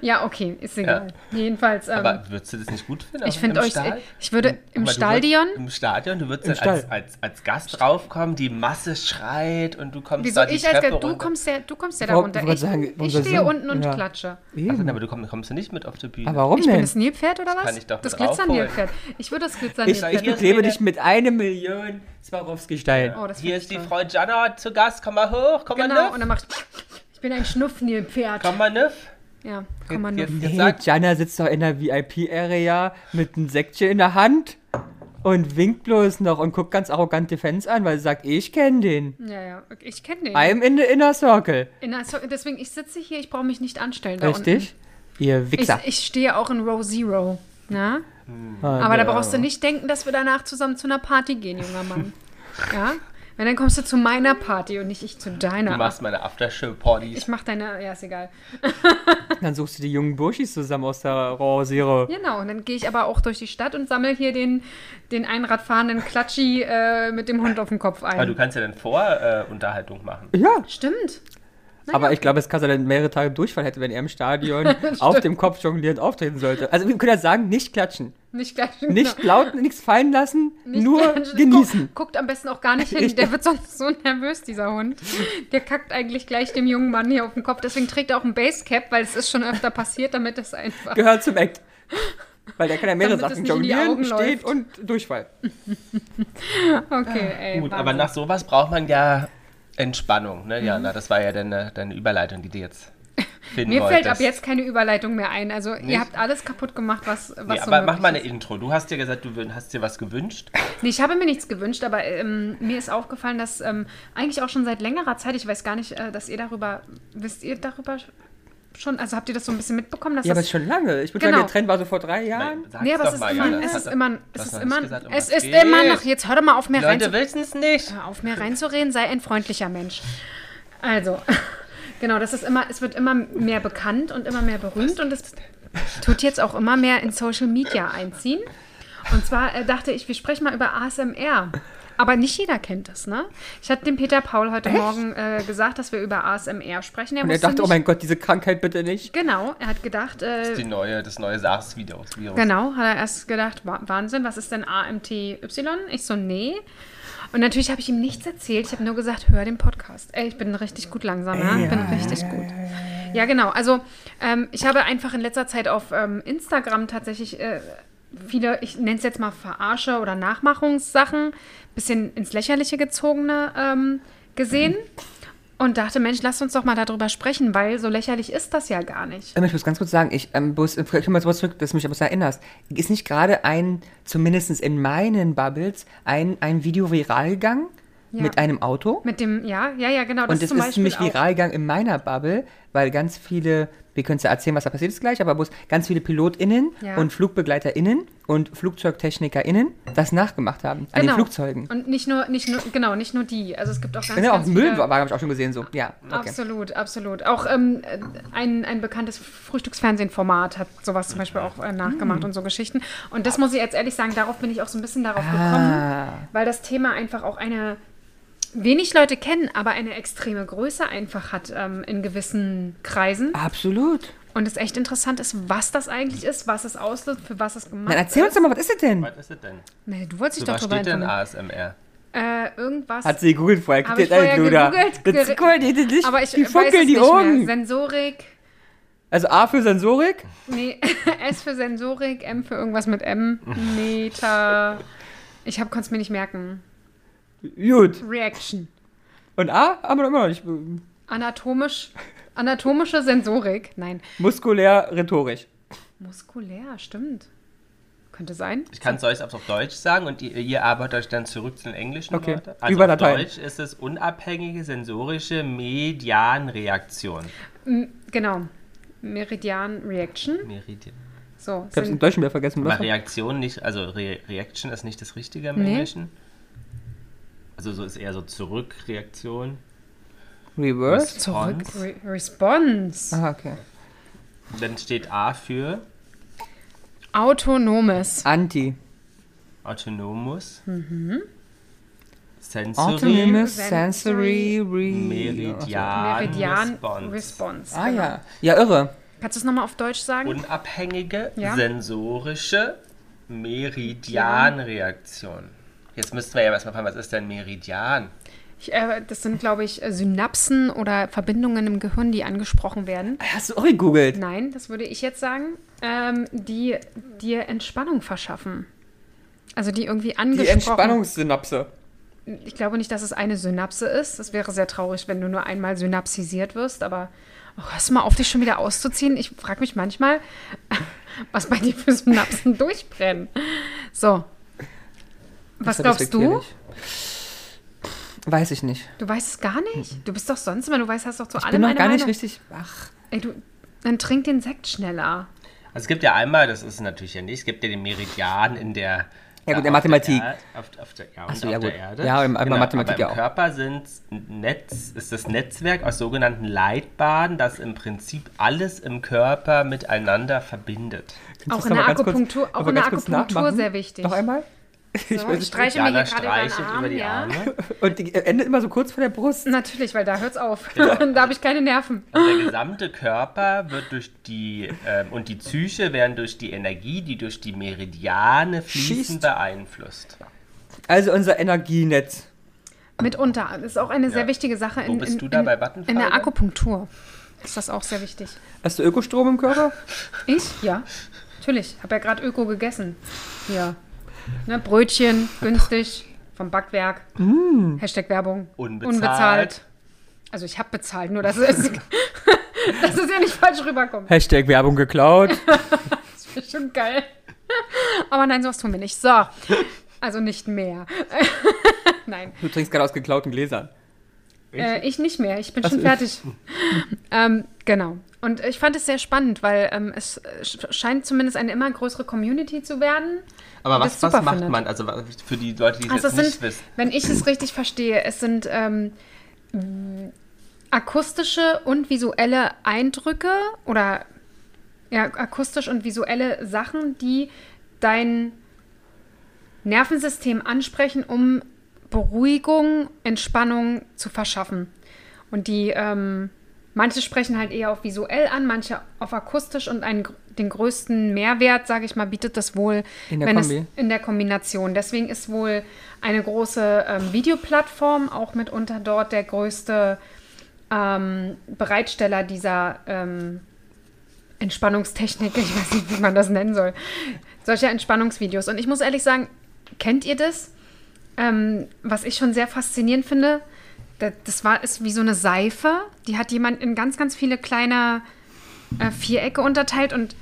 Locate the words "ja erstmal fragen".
306.43-306.87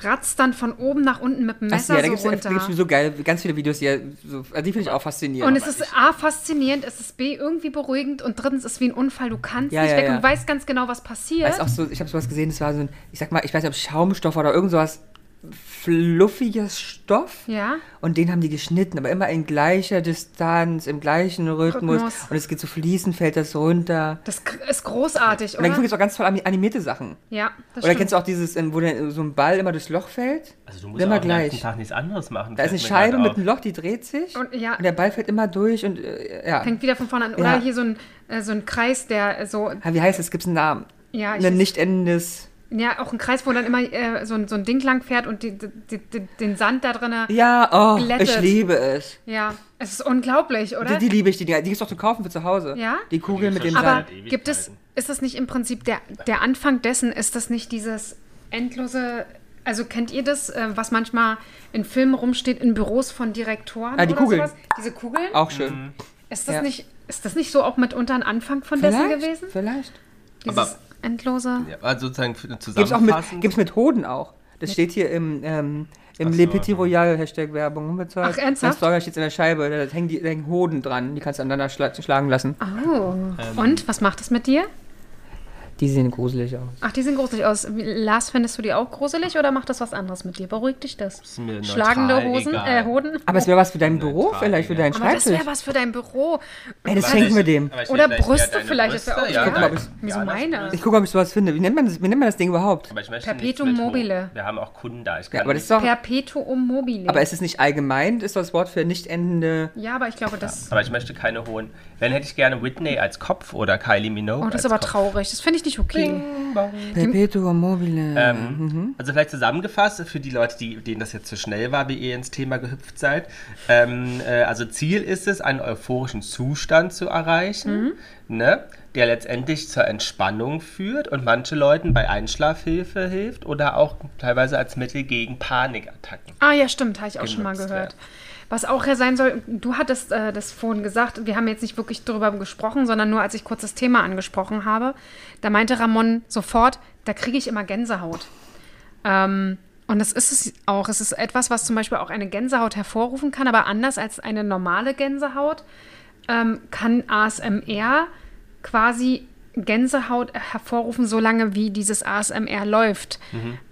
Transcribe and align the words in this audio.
ratzt 0.00 0.38
dann 0.40 0.52
von 0.52 0.72
oben 0.72 1.02
nach 1.02 1.20
unten 1.20 1.46
mit 1.46 1.60
dem 1.60 1.68
Ach, 1.68 1.76
Messer 1.76 1.94
ja, 1.94 2.00
da 2.00 2.06
so 2.06 2.10
gibt 2.10 2.24
es 2.24 2.46
runter. 2.46 2.48
gibt's 2.50 2.76
so 2.76 2.86
geil, 2.86 3.12
ganz 3.22 3.42
viele 3.42 3.54
Videos, 3.54 3.78
die 3.78 4.00
so, 4.26 4.38
also 4.38 4.52
die 4.62 4.72
finde 4.72 4.80
ich 4.80 4.90
auch 4.90 5.02
faszinierend. 5.02 5.50
Und 5.50 5.56
es 5.56 5.68
ist 5.68 5.84
A, 5.96 6.12
faszinierend, 6.12 6.84
es 6.84 6.98
ist 7.00 7.16
B, 7.16 7.34
irgendwie 7.34 7.70
beruhigend 7.70 8.20
und 8.20 8.34
drittens 8.42 8.64
ist 8.64 8.80
wie 8.80 8.86
ein 8.88 8.92
Unfall. 8.92 9.30
Du 9.30 9.38
kannst 9.38 9.72
Ja, 9.72 9.82
nicht 9.82 9.92
ja, 9.92 9.96
weg 9.96 10.06
ja. 10.08 10.16
und 10.16 10.22
weißt 10.22 10.46
ganz 10.46 10.66
genau, 10.66 10.88
was 10.88 11.02
passiert. 11.02 11.60
Auch 11.60 11.68
so, 11.68 11.86
ich 11.88 12.00
habe 12.00 12.10
sowas 12.10 12.28
gesehen, 12.28 12.48
das 12.50 12.60
war 12.60 12.74
so 12.74 12.80
ein, 12.80 12.88
ich 13.12 13.20
sag 13.20 13.30
mal, 13.30 13.42
ich 13.44 13.54
weiß 13.54 13.62
nicht, 13.62 13.70
ob 13.70 13.76
Schaumstoff 13.76 14.36
oder 14.36 14.52
irgend 14.52 14.72
sowas 14.72 15.00
fluffiges 15.50 16.80
Stoff. 16.80 17.42
Ja. 17.46 17.76
Und 18.00 18.16
den 18.16 18.30
haben 18.30 18.40
die 18.40 18.48
geschnitten, 18.48 18.98
aber 18.98 19.10
immer 19.10 19.28
in 19.28 19.44
gleicher 19.46 20.00
Distanz, 20.00 20.86
im 20.86 21.00
gleichen 21.00 21.48
Rhythmus. 21.48 21.96
Rhythmus. 21.96 22.14
Und 22.30 22.36
es 22.36 22.48
geht 22.48 22.60
so 22.60 22.66
fließend, 22.66 23.14
fällt 23.14 23.36
das 23.36 23.54
runter. 23.54 24.20
Das 24.24 24.42
ist 24.70 24.84
großartig, 24.84 25.56
Und 25.58 25.62
dann 25.64 25.72
oder? 25.72 25.80
gibt 25.80 25.86
es 25.88 25.92
auch 25.92 25.98
ganz 25.98 26.16
toll 26.16 26.26
ani- 26.26 26.42
animierte 26.44 26.80
Sachen. 26.80 27.16
Ja, 27.30 27.50
das 27.74 27.84
Oder 27.84 27.92
stimmt. 27.92 27.98
kennst 27.98 28.12
du 28.12 28.16
auch 28.16 28.22
dieses, 28.22 28.56
ähm, 28.56 28.72
wo 28.72 28.80
so 29.10 29.22
ein 29.22 29.34
Ball 29.34 29.58
immer 29.58 29.72
durchs 29.72 29.88
Loch 29.88 30.08
fällt? 30.08 30.54
Also 30.66 30.80
du 30.82 30.88
musst 30.88 31.02
immer 31.02 31.16
auch 31.16 31.20
den 31.20 31.28
gleich. 31.28 31.60
Tag 31.60 31.76
nichts 31.76 31.92
anderes 31.92 32.30
machen. 32.30 32.56
Da 32.56 32.62
ist 32.64 32.70
eine 32.70 32.78
Scheibe 32.78 33.18
mit 33.18 33.36
einem 33.36 33.44
Loch, 33.46 33.60
die 33.60 33.72
dreht 33.72 34.04
sich. 34.04 34.36
Und- 34.36 34.54
ja. 34.54 34.76
der 34.76 34.92
Ball 34.92 35.10
fällt 35.12 35.28
immer 35.28 35.46
durch 35.48 35.84
und 35.84 35.98
äh, 35.98 36.48
ja. 36.48 36.62
Fängt 36.62 36.82
wieder 36.82 36.96
von 36.96 37.08
vorne 37.08 37.26
an. 37.26 37.30
Ja. 37.32 37.36
Oder 37.38 37.60
hier 37.60 37.74
so 37.74 37.82
ein, 37.82 37.96
äh, 38.28 38.40
so 38.42 38.52
ein 38.52 38.64
Kreis, 38.64 39.06
der 39.06 39.46
so, 39.46 39.68
Ah, 39.68 39.92
Wie 39.92 40.00
heißt 40.00 40.18
es? 40.18 40.30
Gibt 40.30 40.44
es 40.44 40.46
einen 40.46 40.54
Namen? 40.54 40.84
ja, 41.12 41.36
ich 41.36 41.44
Ein 41.46 41.56
nicht 41.56 41.76
endendes. 41.78 42.48
Ja, 42.70 42.98
auch 42.98 43.12
ein 43.12 43.18
Kreis, 43.18 43.46
wo 43.46 43.52
dann 43.52 43.64
immer 43.66 43.80
äh, 43.80 44.24
so, 44.26 44.34
ein, 44.34 44.48
so 44.48 44.54
ein 44.54 44.64
Ding 44.64 44.80
lang 44.80 45.02
fährt 45.02 45.26
und 45.26 45.42
die, 45.42 45.52
die, 45.52 45.98
die, 45.98 46.20
den 46.40 46.56
Sand 46.56 46.84
da 46.84 46.92
drinne. 46.92 47.26
Ja, 47.28 47.68
oh, 47.72 47.96
Glättet. 47.96 48.28
ich 48.28 48.40
liebe 48.40 48.76
es. 48.76 49.18
Ja, 49.26 49.54
es 49.78 49.92
ist 49.92 50.04
unglaublich, 50.04 50.76
oder? 50.76 50.96
Die, 50.96 51.08
die 51.08 51.14
liebe 51.16 51.28
ich, 51.30 51.36
die, 51.36 51.44
die 51.44 51.52
gibt 51.52 51.66
es 51.68 51.78
doch 51.78 51.86
zu 51.88 51.96
kaufen 51.96 52.24
für 52.24 52.30
zu 52.30 52.42
Hause. 52.42 52.74
Ja? 52.76 52.96
Die 53.10 53.20
Kugel 53.20 53.50
mit 53.50 53.62
dem 53.64 53.76
Aber- 53.76 53.86
Sand. 53.88 54.06
Aber 54.10 54.28
gibt 54.28 54.48
es, 54.48 54.70
ist 54.94 55.08
das 55.08 55.20
nicht 55.22 55.34
im 55.36 55.46
Prinzip 55.46 55.84
der, 55.84 55.98
der 56.26 56.40
Anfang 56.42 56.82
dessen, 56.82 57.12
ist 57.12 57.36
das 57.36 57.50
nicht 57.50 57.70
dieses 57.72 58.16
endlose, 58.50 59.26
also 59.64 59.84
kennt 59.84 60.10
ihr 60.12 60.22
das, 60.24 60.50
äh, 60.50 60.68
was 60.74 60.90
manchmal 60.90 61.36
in 61.72 61.84
Filmen 61.84 62.14
rumsteht, 62.14 62.60
in 62.62 62.74
Büros 62.74 63.10
von 63.10 63.32
Direktoren 63.32 63.98
Ah, 63.98 64.06
die 64.06 64.12
oder 64.14 64.22
Kugeln. 64.22 64.40
sowas? 64.40 64.54
Diese 64.78 64.92
Kugeln? 64.92 65.34
Auch 65.34 65.50
schön. 65.50 65.92
Ist 66.30 66.48
das 66.48 66.56
Ja. 66.56 66.62
nicht, 66.62 66.86
ist 67.08 67.24
das 67.24 67.34
nicht 67.34 67.50
so 67.52 67.62
auch 67.62 67.76
mitunter 67.76 68.14
ein 68.14 68.22
Anfang 68.22 68.62
von 68.64 68.80
dessen 68.80 68.98
Vielleicht, 69.00 69.20
gewesen? 69.20 69.48
vielleicht. 69.52 69.92
Dieses 70.44 70.58
Aber- 70.58 70.78
endlose. 71.04 71.60
Ja, 71.70 71.76
also 71.82 72.06
sozusagen 72.06 72.34
für- 72.34 72.48
Gibt's 72.48 72.66
auch 72.68 72.76
mit, 72.76 72.86
zusammenfassend. 72.88 73.40
gibt's 73.40 73.56
mit 73.56 73.76
Hoden 73.76 74.04
auch. 74.04 74.32
Das 74.60 74.72
steht 74.72 74.92
hier 74.92 75.10
im, 75.10 75.40
ähm, 75.44 75.86
im 76.18 76.32
so, 76.32 76.38
Le 76.38 76.46
Petit. 76.46 76.76
Royal 76.76 77.16
Hashtag 77.18 77.52
Werbung. 77.52 78.00
Ach, 78.16 78.38
ernsthaft? 78.38 78.80
Das 78.80 79.02
steht 79.02 79.16
in 79.16 79.22
der 79.22 79.30
Scheibe. 79.30 79.68
Da 79.68 79.92
hängen, 79.92 80.08
die, 80.08 80.20
da 80.20 80.28
hängen 80.28 80.46
Hoden 80.46 80.80
dran. 80.80 81.14
Die 81.14 81.20
kannst 81.20 81.38
du 81.38 81.42
aneinander 81.42 81.68
schla 81.68 81.92
schlagen 81.94 82.28
lassen. 82.28 82.56
Oh. 82.60 83.12
Ähm. 83.12 83.58
Und 83.58 83.88
was 83.88 84.00
macht 84.00 84.20
das 84.20 84.30
mit 84.30 84.46
dir? 84.46 84.64
Die 85.80 85.88
sehen 85.88 86.10
gruselig 86.10 86.56
aus. 86.56 86.62
Ach, 86.80 86.92
die 86.92 87.02
sehen 87.02 87.16
gruselig 87.16 87.44
aus. 87.44 87.66
Lars, 87.76 88.30
findest 88.30 88.56
du 88.56 88.62
die 88.62 88.72
auch 88.72 88.90
gruselig 88.92 89.36
oder 89.36 89.50
macht 89.50 89.68
das 89.68 89.80
was 89.80 89.92
anderes 89.92 90.24
mit 90.24 90.38
dir? 90.38 90.46
Beruhigt 90.46 90.84
dich 90.84 90.96
das? 90.96 91.18
Ist 91.20 91.38
mir 91.40 91.64
Schlagende 91.64 92.14
neutral 92.14 92.30
Hosen, 92.32 92.48
egal. 92.54 92.68
äh, 92.68 92.84
Hoden? 92.84 93.18
Aber 93.26 93.38
es 93.38 93.46
wäre 93.48 93.58
was 93.58 93.72
für 93.72 93.78
dein 93.78 93.98
Büro, 93.98 94.22
Neutral, 94.26 94.40
vielleicht 94.40 94.68
für 94.68 94.74
ja. 94.74 94.78
deinen 94.78 94.94
Aber 94.94 95.04
das 95.04 95.12
Schreibtisch. 95.24 95.32
wäre 95.40 95.46
was 95.46 95.62
für 95.62 95.72
dein 95.72 95.90
Büro. 95.90 96.38
Ey, 96.84 96.94
das 96.94 97.04
Aber 97.04 97.12
schenken 97.12 97.28
ich- 97.30 97.34
wir 97.36 97.44
dem. 97.44 97.70
aber 97.72 97.82
ich 97.82 97.90
Oder 97.90 98.04
vielleicht 98.04 98.22
Brüste 98.24 98.60
vielleicht, 98.64 98.94
das 98.94 99.06
wäre 99.08 99.16
auch 99.16 99.20
Brüste, 99.22 99.34
ja, 99.34 99.40
ja, 99.40 99.50
guck 99.50 99.54
mal, 99.54 99.60
deine- 99.62 99.74
ob 99.76 99.82
ich- 99.82 99.88
Wieso 100.00 100.18
ja, 100.20 100.24
meine? 100.24 100.58
das- 100.60 100.74
Ich 100.74 100.82
gucke, 100.82 100.96
ob 100.96 101.04
ich 101.04 101.10
sowas 101.10 101.32
finde. 101.32 101.54
Wie 101.54 101.60
nennt 101.60 101.74
man 101.74 101.86
das, 101.86 102.00
wie 102.00 102.08
nennt 102.08 102.20
man 102.20 102.28
das 102.28 102.36
Ding 102.36 102.48
überhaupt? 102.50 102.90
Aber 102.92 103.00
ich 103.00 103.10
möchte 103.10 103.26
Perpetuum 103.26 103.68
mit 103.72 103.76
mobile. 103.76 104.30
Wir 104.32 104.44
haben 104.44 104.58
auch 104.60 104.74
Kunden 104.74 105.02
da. 105.02 105.18
Ich 105.18 105.28
kann 105.30 105.38
Ja, 105.38 105.42
aber 105.44 105.54
das 105.54 105.62
ist 105.64 105.70
doch. 105.72 105.82
Perpetuum 105.82 106.66
mobile. 106.68 107.08
Aber 107.08 107.20
ist 107.20 107.32
es 107.32 107.40
nicht 107.40 107.58
allgemein? 107.58 108.20
Ist 108.20 108.36
das 108.36 108.52
Wort 108.54 108.68
für 108.68 108.84
nicht 108.84 109.08
endende. 109.08 109.70
ja, 109.74 109.96
aber 109.96 110.06
ich 110.08 110.14
glaube, 110.16 110.36
das. 110.38 110.70
aber 110.70 110.80
ich 110.82 110.90
möchte 110.90 111.14
keine 111.14 111.46
hohen. 111.46 111.70
Wenn 111.98 112.12
hätte 112.12 112.26
ich 112.26 112.36
gerne 112.36 112.62
Whitney 112.62 112.98
als 112.98 113.18
Kopf 113.18 113.54
oder 113.54 113.78
Kylie 113.78 114.10
Minogue 114.10 114.44
Oh, 114.46 114.50
das 114.50 114.62
ist 114.64 114.66
aber 114.70 114.80
traurig. 114.80 115.30
Das 115.30 115.40
finde 115.40 115.58
ich 115.58 115.64
nicht 115.64 115.73
okay. 115.78 116.20
Perpetuum 116.94 117.58
mobile. 117.60 118.14
Ähm, 118.16 118.94
Also 118.98 119.12
vielleicht 119.12 119.30
zusammengefasst 119.30 120.00
für 120.08 120.20
die 120.20 120.30
Leute, 120.30 120.56
die, 120.58 120.76
denen 120.76 121.00
das 121.00 121.12
jetzt 121.12 121.26
zu 121.26 121.36
schnell 121.36 121.72
war, 121.72 121.88
wie 121.88 121.94
ihr 121.94 122.14
ins 122.14 122.30
Thema 122.30 122.58
gehüpft 122.58 122.98
seid. 122.98 123.28
Ähm, 123.68 124.20
äh, 124.26 124.42
also 124.42 124.64
Ziel 124.64 125.02
ist 125.02 125.26
es, 125.26 125.40
einen 125.40 125.60
euphorischen 125.60 126.22
Zustand 126.22 126.92
zu 126.92 127.08
erreichen, 127.08 127.92
ne, 128.28 128.64
der 128.94 129.06
letztendlich 129.06 129.68
zur 129.68 129.86
Entspannung 129.86 130.60
führt 130.60 131.08
und 131.08 131.24
manche 131.24 131.56
Leuten 131.56 131.92
bei 131.92 132.08
Einschlafhilfe 132.08 133.08
hilft 133.08 133.46
oder 133.46 133.76
auch 133.76 133.96
teilweise 134.18 134.56
als 134.56 134.76
Mittel 134.76 135.02
gegen 135.02 135.38
Panikattacken. 135.38 136.34
Ah, 136.38 136.52
ja, 136.52 136.68
stimmt. 136.68 137.00
Habe 137.00 137.08
ich 137.08 137.20
auch 137.20 137.26
schon 137.26 137.42
mal 137.42 137.54
gehört. 137.54 137.70
werden. 137.70 137.94
Was 138.54 138.64
auch 138.64 138.86
ja 138.86 138.94
sein 138.94 139.16
soll, 139.16 139.42
du 139.48 139.74
hattest 139.74 140.12
äh, 140.12 140.32
das 140.32 140.52
vorhin 140.52 140.84
gesagt, 140.84 141.26
wir 141.26 141.34
haben 141.34 141.48
jetzt 141.48 141.62
nicht 141.62 141.76
wirklich 141.76 142.04
darüber 142.04 142.30
gesprochen, 142.30 142.86
sondern 142.86 143.10
nur 143.10 143.20
als 143.20 143.34
ich 143.34 143.42
kurz 143.42 143.62
das 143.62 143.74
Thema 143.74 144.04
angesprochen 144.04 144.64
habe, 144.64 144.94
da 145.40 145.50
meinte 145.50 145.80
Ramon 145.80 146.22
sofort, 146.28 146.78
da 147.04 147.14
kriege 147.14 147.36
ich 147.36 147.48
immer 147.48 147.64
Gänsehaut. 147.64 148.26
Ähm, 149.02 149.58
Und 149.88 149.98
das 149.98 150.12
ist 150.12 150.30
es 150.30 150.52
auch. 150.66 150.88
Es 150.88 151.00
ist 151.00 151.12
etwas, 151.12 151.50
was 151.50 151.64
zum 151.64 151.74
Beispiel 151.74 151.98
auch 151.98 152.10
eine 152.10 152.28
Gänsehaut 152.28 152.76
hervorrufen 152.76 153.32
kann, 153.32 153.48
aber 153.48 153.66
anders 153.66 153.98
als 153.98 154.20
eine 154.20 154.44
normale 154.44 154.94
Gänsehaut 154.94 155.64
ähm, 156.28 156.60
kann 156.70 157.02
ASMR 157.08 158.06
quasi 158.62 159.26
Gänsehaut 159.56 160.32
hervorrufen, 160.32 161.06
solange 161.08 161.54
wie 161.56 161.70
dieses 161.70 162.04
ASMR 162.04 162.64
läuft. 162.66 163.18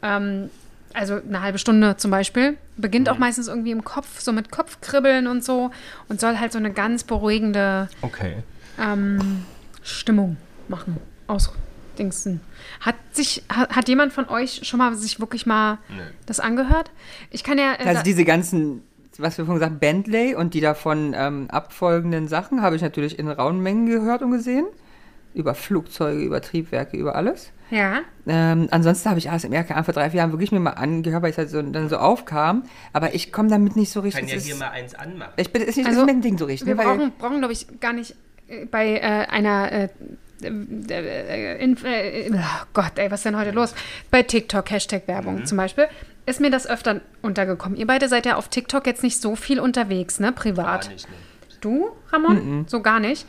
Ähm, 0.03 0.51
also 0.95 1.15
eine 1.27 1.43
halbe 1.43 1.59
Stunde 1.59 1.97
zum 1.97 2.11
Beispiel. 2.11 2.57
Beginnt 2.77 3.09
auch 3.09 3.19
meistens 3.19 3.49
irgendwie 3.49 3.71
im 3.71 3.85
Kopf, 3.85 4.21
so 4.21 4.33
mit 4.33 4.51
Kopfkribbeln 4.51 5.27
und 5.27 5.45
so. 5.45 5.71
Und 6.09 6.21
soll 6.21 6.39
halt 6.39 6.53
so 6.53 6.59
eine 6.59 6.73
ganz 6.73 7.05
beruhigende 7.05 7.89
Okay. 8.03 8.37
ähm, 8.81 9.45
Stimmung 9.83 10.37
machen. 10.69 10.97
Ausdingsen. 11.27 12.41
Hat 12.81 12.97
sich, 13.13 13.43
hat, 13.49 13.75
hat 13.77 13.89
jemand 13.89 14.13
von 14.13 14.29
euch 14.29 14.61
schon 14.65 14.79
mal 14.79 14.95
sich 14.95 15.21
wirklich 15.21 15.47
mal 15.47 15.79
das 16.27 16.41
angehört? 16.41 16.91
Ich 17.31 17.45
kann 17.45 17.59
ja. 17.59 17.75
äh, 17.75 17.85
Also 17.87 18.03
diese 18.03 18.25
ganzen, 18.25 18.83
was 19.19 19.39
wir 19.39 19.45
vorhin 19.45 19.61
gesagt 19.61 19.73
haben, 19.73 19.79
Bentley 19.81 20.35
und 20.35 20.55
die 20.55 20.61
davon 20.61 21.15
ähm, 21.17 21.49
abfolgenden 21.51 22.29
Sachen 22.29 22.63
habe 22.63 22.77
ich 22.77 22.83
natürlich 22.83 23.19
in 23.19 23.29
rauen 23.29 23.61
Mengen 23.61 23.87
gehört 23.87 24.23
und 24.23 24.31
gesehen. 24.33 24.67
Über 25.35 25.55
Flugzeuge, 25.55 26.21
über 26.23 26.41
Triebwerke, 26.43 26.97
über 26.97 27.15
alles. 27.17 27.51
ja. 27.71 28.01
Ähm, 28.27 28.69
ansonsten 28.71 29.09
habe 29.11 29.19
ich 29.19 29.31
ASMR 29.31 29.65
vor 29.83 29.95
drei, 29.95 30.09
vier 30.11 30.19
Jahren 30.19 30.31
wirklich 30.31 30.53
mir 30.53 30.61
mal 30.61 30.71
angehört, 30.71 31.23
weil 31.25 31.33
es 31.33 31.39
halt 31.39 31.51
so, 31.51 31.61
dann 31.61 31.89
so 31.89 31.97
aufkam. 31.97 32.63
Aber 32.93 33.15
ich 33.15 33.33
komme 33.33 33.49
damit 33.49 33.75
nicht 33.75 33.91
so 33.91 33.99
richtig. 34.01 34.21
Kann 34.21 34.29
ja 34.29 34.41
hier 34.41 34.53
ist- 34.55 34.61
mal 34.61 34.69
eins 34.69 34.95
anmachen. 34.95 35.33
ich 35.37 35.51
bin, 35.53 35.63
ist 35.63 35.77
nicht 35.77 35.89
Also, 35.89 36.05
mein 36.07 36.21
Ding 36.21 36.39
so 36.39 36.45
richtig. 36.45 36.69
Wir 36.69 36.75
ne, 36.77 36.85
weil- 36.85 36.97
brauchen, 36.99 37.13
brauchen 37.19 37.39
glaube 37.39 37.53
ich, 37.53 37.67
gar 37.81 37.93
nicht 37.93 38.15
äh, 38.49 38.67
bei 38.67 38.95
äh, 38.99 39.01
einer. 39.29 39.73
Äh, 39.73 39.89
äh, 40.43 40.49
äh, 40.49 41.65
Inf- 41.65 41.85
äh, 41.85 42.31
oh 42.33 42.65
Gott, 42.73 42.93
ey, 42.97 43.11
was 43.11 43.21
ist 43.21 43.25
denn 43.27 43.37
heute 43.39 43.51
los? 43.53 43.75
Bei 44.11 44.23
TikTok, 44.23 44.71
Hashtag 44.71 45.07
Werbung 45.09 45.41
Mhm. 45.41 45.47
zum 45.47 45.57
Beispiel, 45.59 45.87
ist 46.27 46.41
mir 46.41 46.51
das 46.51 46.67
öfter 46.67 47.01
untergekommen. 47.23 47.77
Ihr 47.79 47.87
beide 47.87 48.09
seid 48.09 48.27
ja 48.27 48.37
auf 48.37 48.49
TikTok 48.49 48.87
jetzt 48.87 49.03
nicht 49.03 49.21
so 49.21 49.35
viel 49.37 49.59
unterwegs, 49.61 50.21
ne? 50.21 50.33
Privat. 50.33 50.83
Gar 50.83 50.93
nicht, 50.93 51.09
ne. 51.09 51.15
Du, 51.61 51.91
Ramon? 52.11 52.65
So 52.69 52.81
gar 52.83 52.99
nicht. 52.99 53.25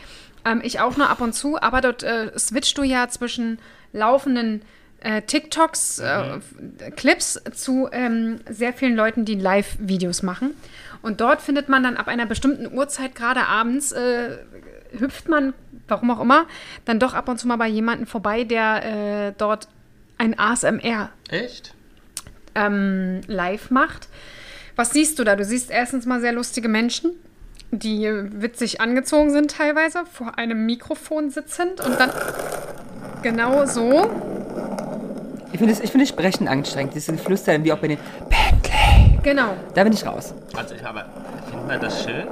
Ähm, 0.45 0.61
ich 0.63 0.79
auch 0.79 0.97
nur 0.97 1.09
ab 1.09 1.21
und 1.21 1.33
zu, 1.33 1.61
aber 1.61 1.81
dort 1.81 2.03
äh, 2.03 2.37
switchst 2.37 2.77
du 2.77 2.83
ja 2.83 3.07
zwischen 3.09 3.59
laufenden 3.91 4.61
äh, 4.99 5.21
TikToks, 5.21 5.99
äh, 5.99 6.39
Clips 6.95 7.41
zu 7.53 7.89
ähm, 7.91 8.39
sehr 8.49 8.73
vielen 8.73 8.95
Leuten, 8.95 9.25
die 9.25 9.35
Live-Videos 9.35 10.23
machen. 10.23 10.55
Und 11.01 11.19
dort 11.19 11.41
findet 11.41 11.67
man 11.67 11.83
dann 11.83 11.97
ab 11.97 12.07
einer 12.07 12.25
bestimmten 12.25 12.73
Uhrzeit, 12.73 13.13
gerade 13.13 13.45
abends, 13.45 13.91
äh, 13.91 14.37
hüpft 14.97 15.27
man, 15.27 15.53
warum 15.87 16.11
auch 16.11 16.21
immer, 16.21 16.45
dann 16.85 16.99
doch 16.99 17.13
ab 17.13 17.27
und 17.27 17.37
zu 17.37 17.47
mal 17.47 17.57
bei 17.57 17.67
jemandem 17.67 18.07
vorbei, 18.07 18.45
der 18.45 19.27
äh, 19.29 19.33
dort 19.37 19.67
ein 20.17 20.39
ASMR 20.39 21.09
Echt? 21.29 21.73
ähm, 22.55 23.21
live 23.27 23.69
macht. 23.71 24.07
Was 24.75 24.91
siehst 24.91 25.19
du 25.19 25.23
da? 25.23 25.35
Du 25.35 25.43
siehst 25.43 25.69
erstens 25.69 26.05
mal 26.05 26.21
sehr 26.21 26.31
lustige 26.31 26.69
Menschen, 26.69 27.11
die 27.79 28.07
witzig 28.41 28.81
angezogen 28.81 29.31
sind 29.31 29.51
teilweise, 29.51 30.03
vor 30.11 30.37
einem 30.37 30.65
Mikrofon 30.65 31.29
sitzend 31.29 31.81
und 31.85 31.99
dann 31.99 32.11
genau 33.23 33.65
so. 33.65 34.09
Ich 35.51 35.59
finde 35.59 35.73
ich 35.73 35.79
finde 35.91 35.99
das 36.05 36.09
Sprechen 36.09 36.47
anstrengend. 36.47 36.95
Dieses 36.95 37.19
Flüstern, 37.21 37.63
wie 37.63 37.73
auch 37.73 37.77
bei 37.77 37.87
den 37.89 37.97
Bentley. 38.29 39.19
Genau. 39.23 39.53
Da 39.73 39.83
bin 39.83 39.93
ich 39.93 40.05
raus. 40.05 40.33
Also, 40.55 40.75
ich, 40.75 40.85
aber 40.85 41.05
findet 41.49 41.67
man 41.67 41.79
das 41.79 42.03
schön? 42.03 42.27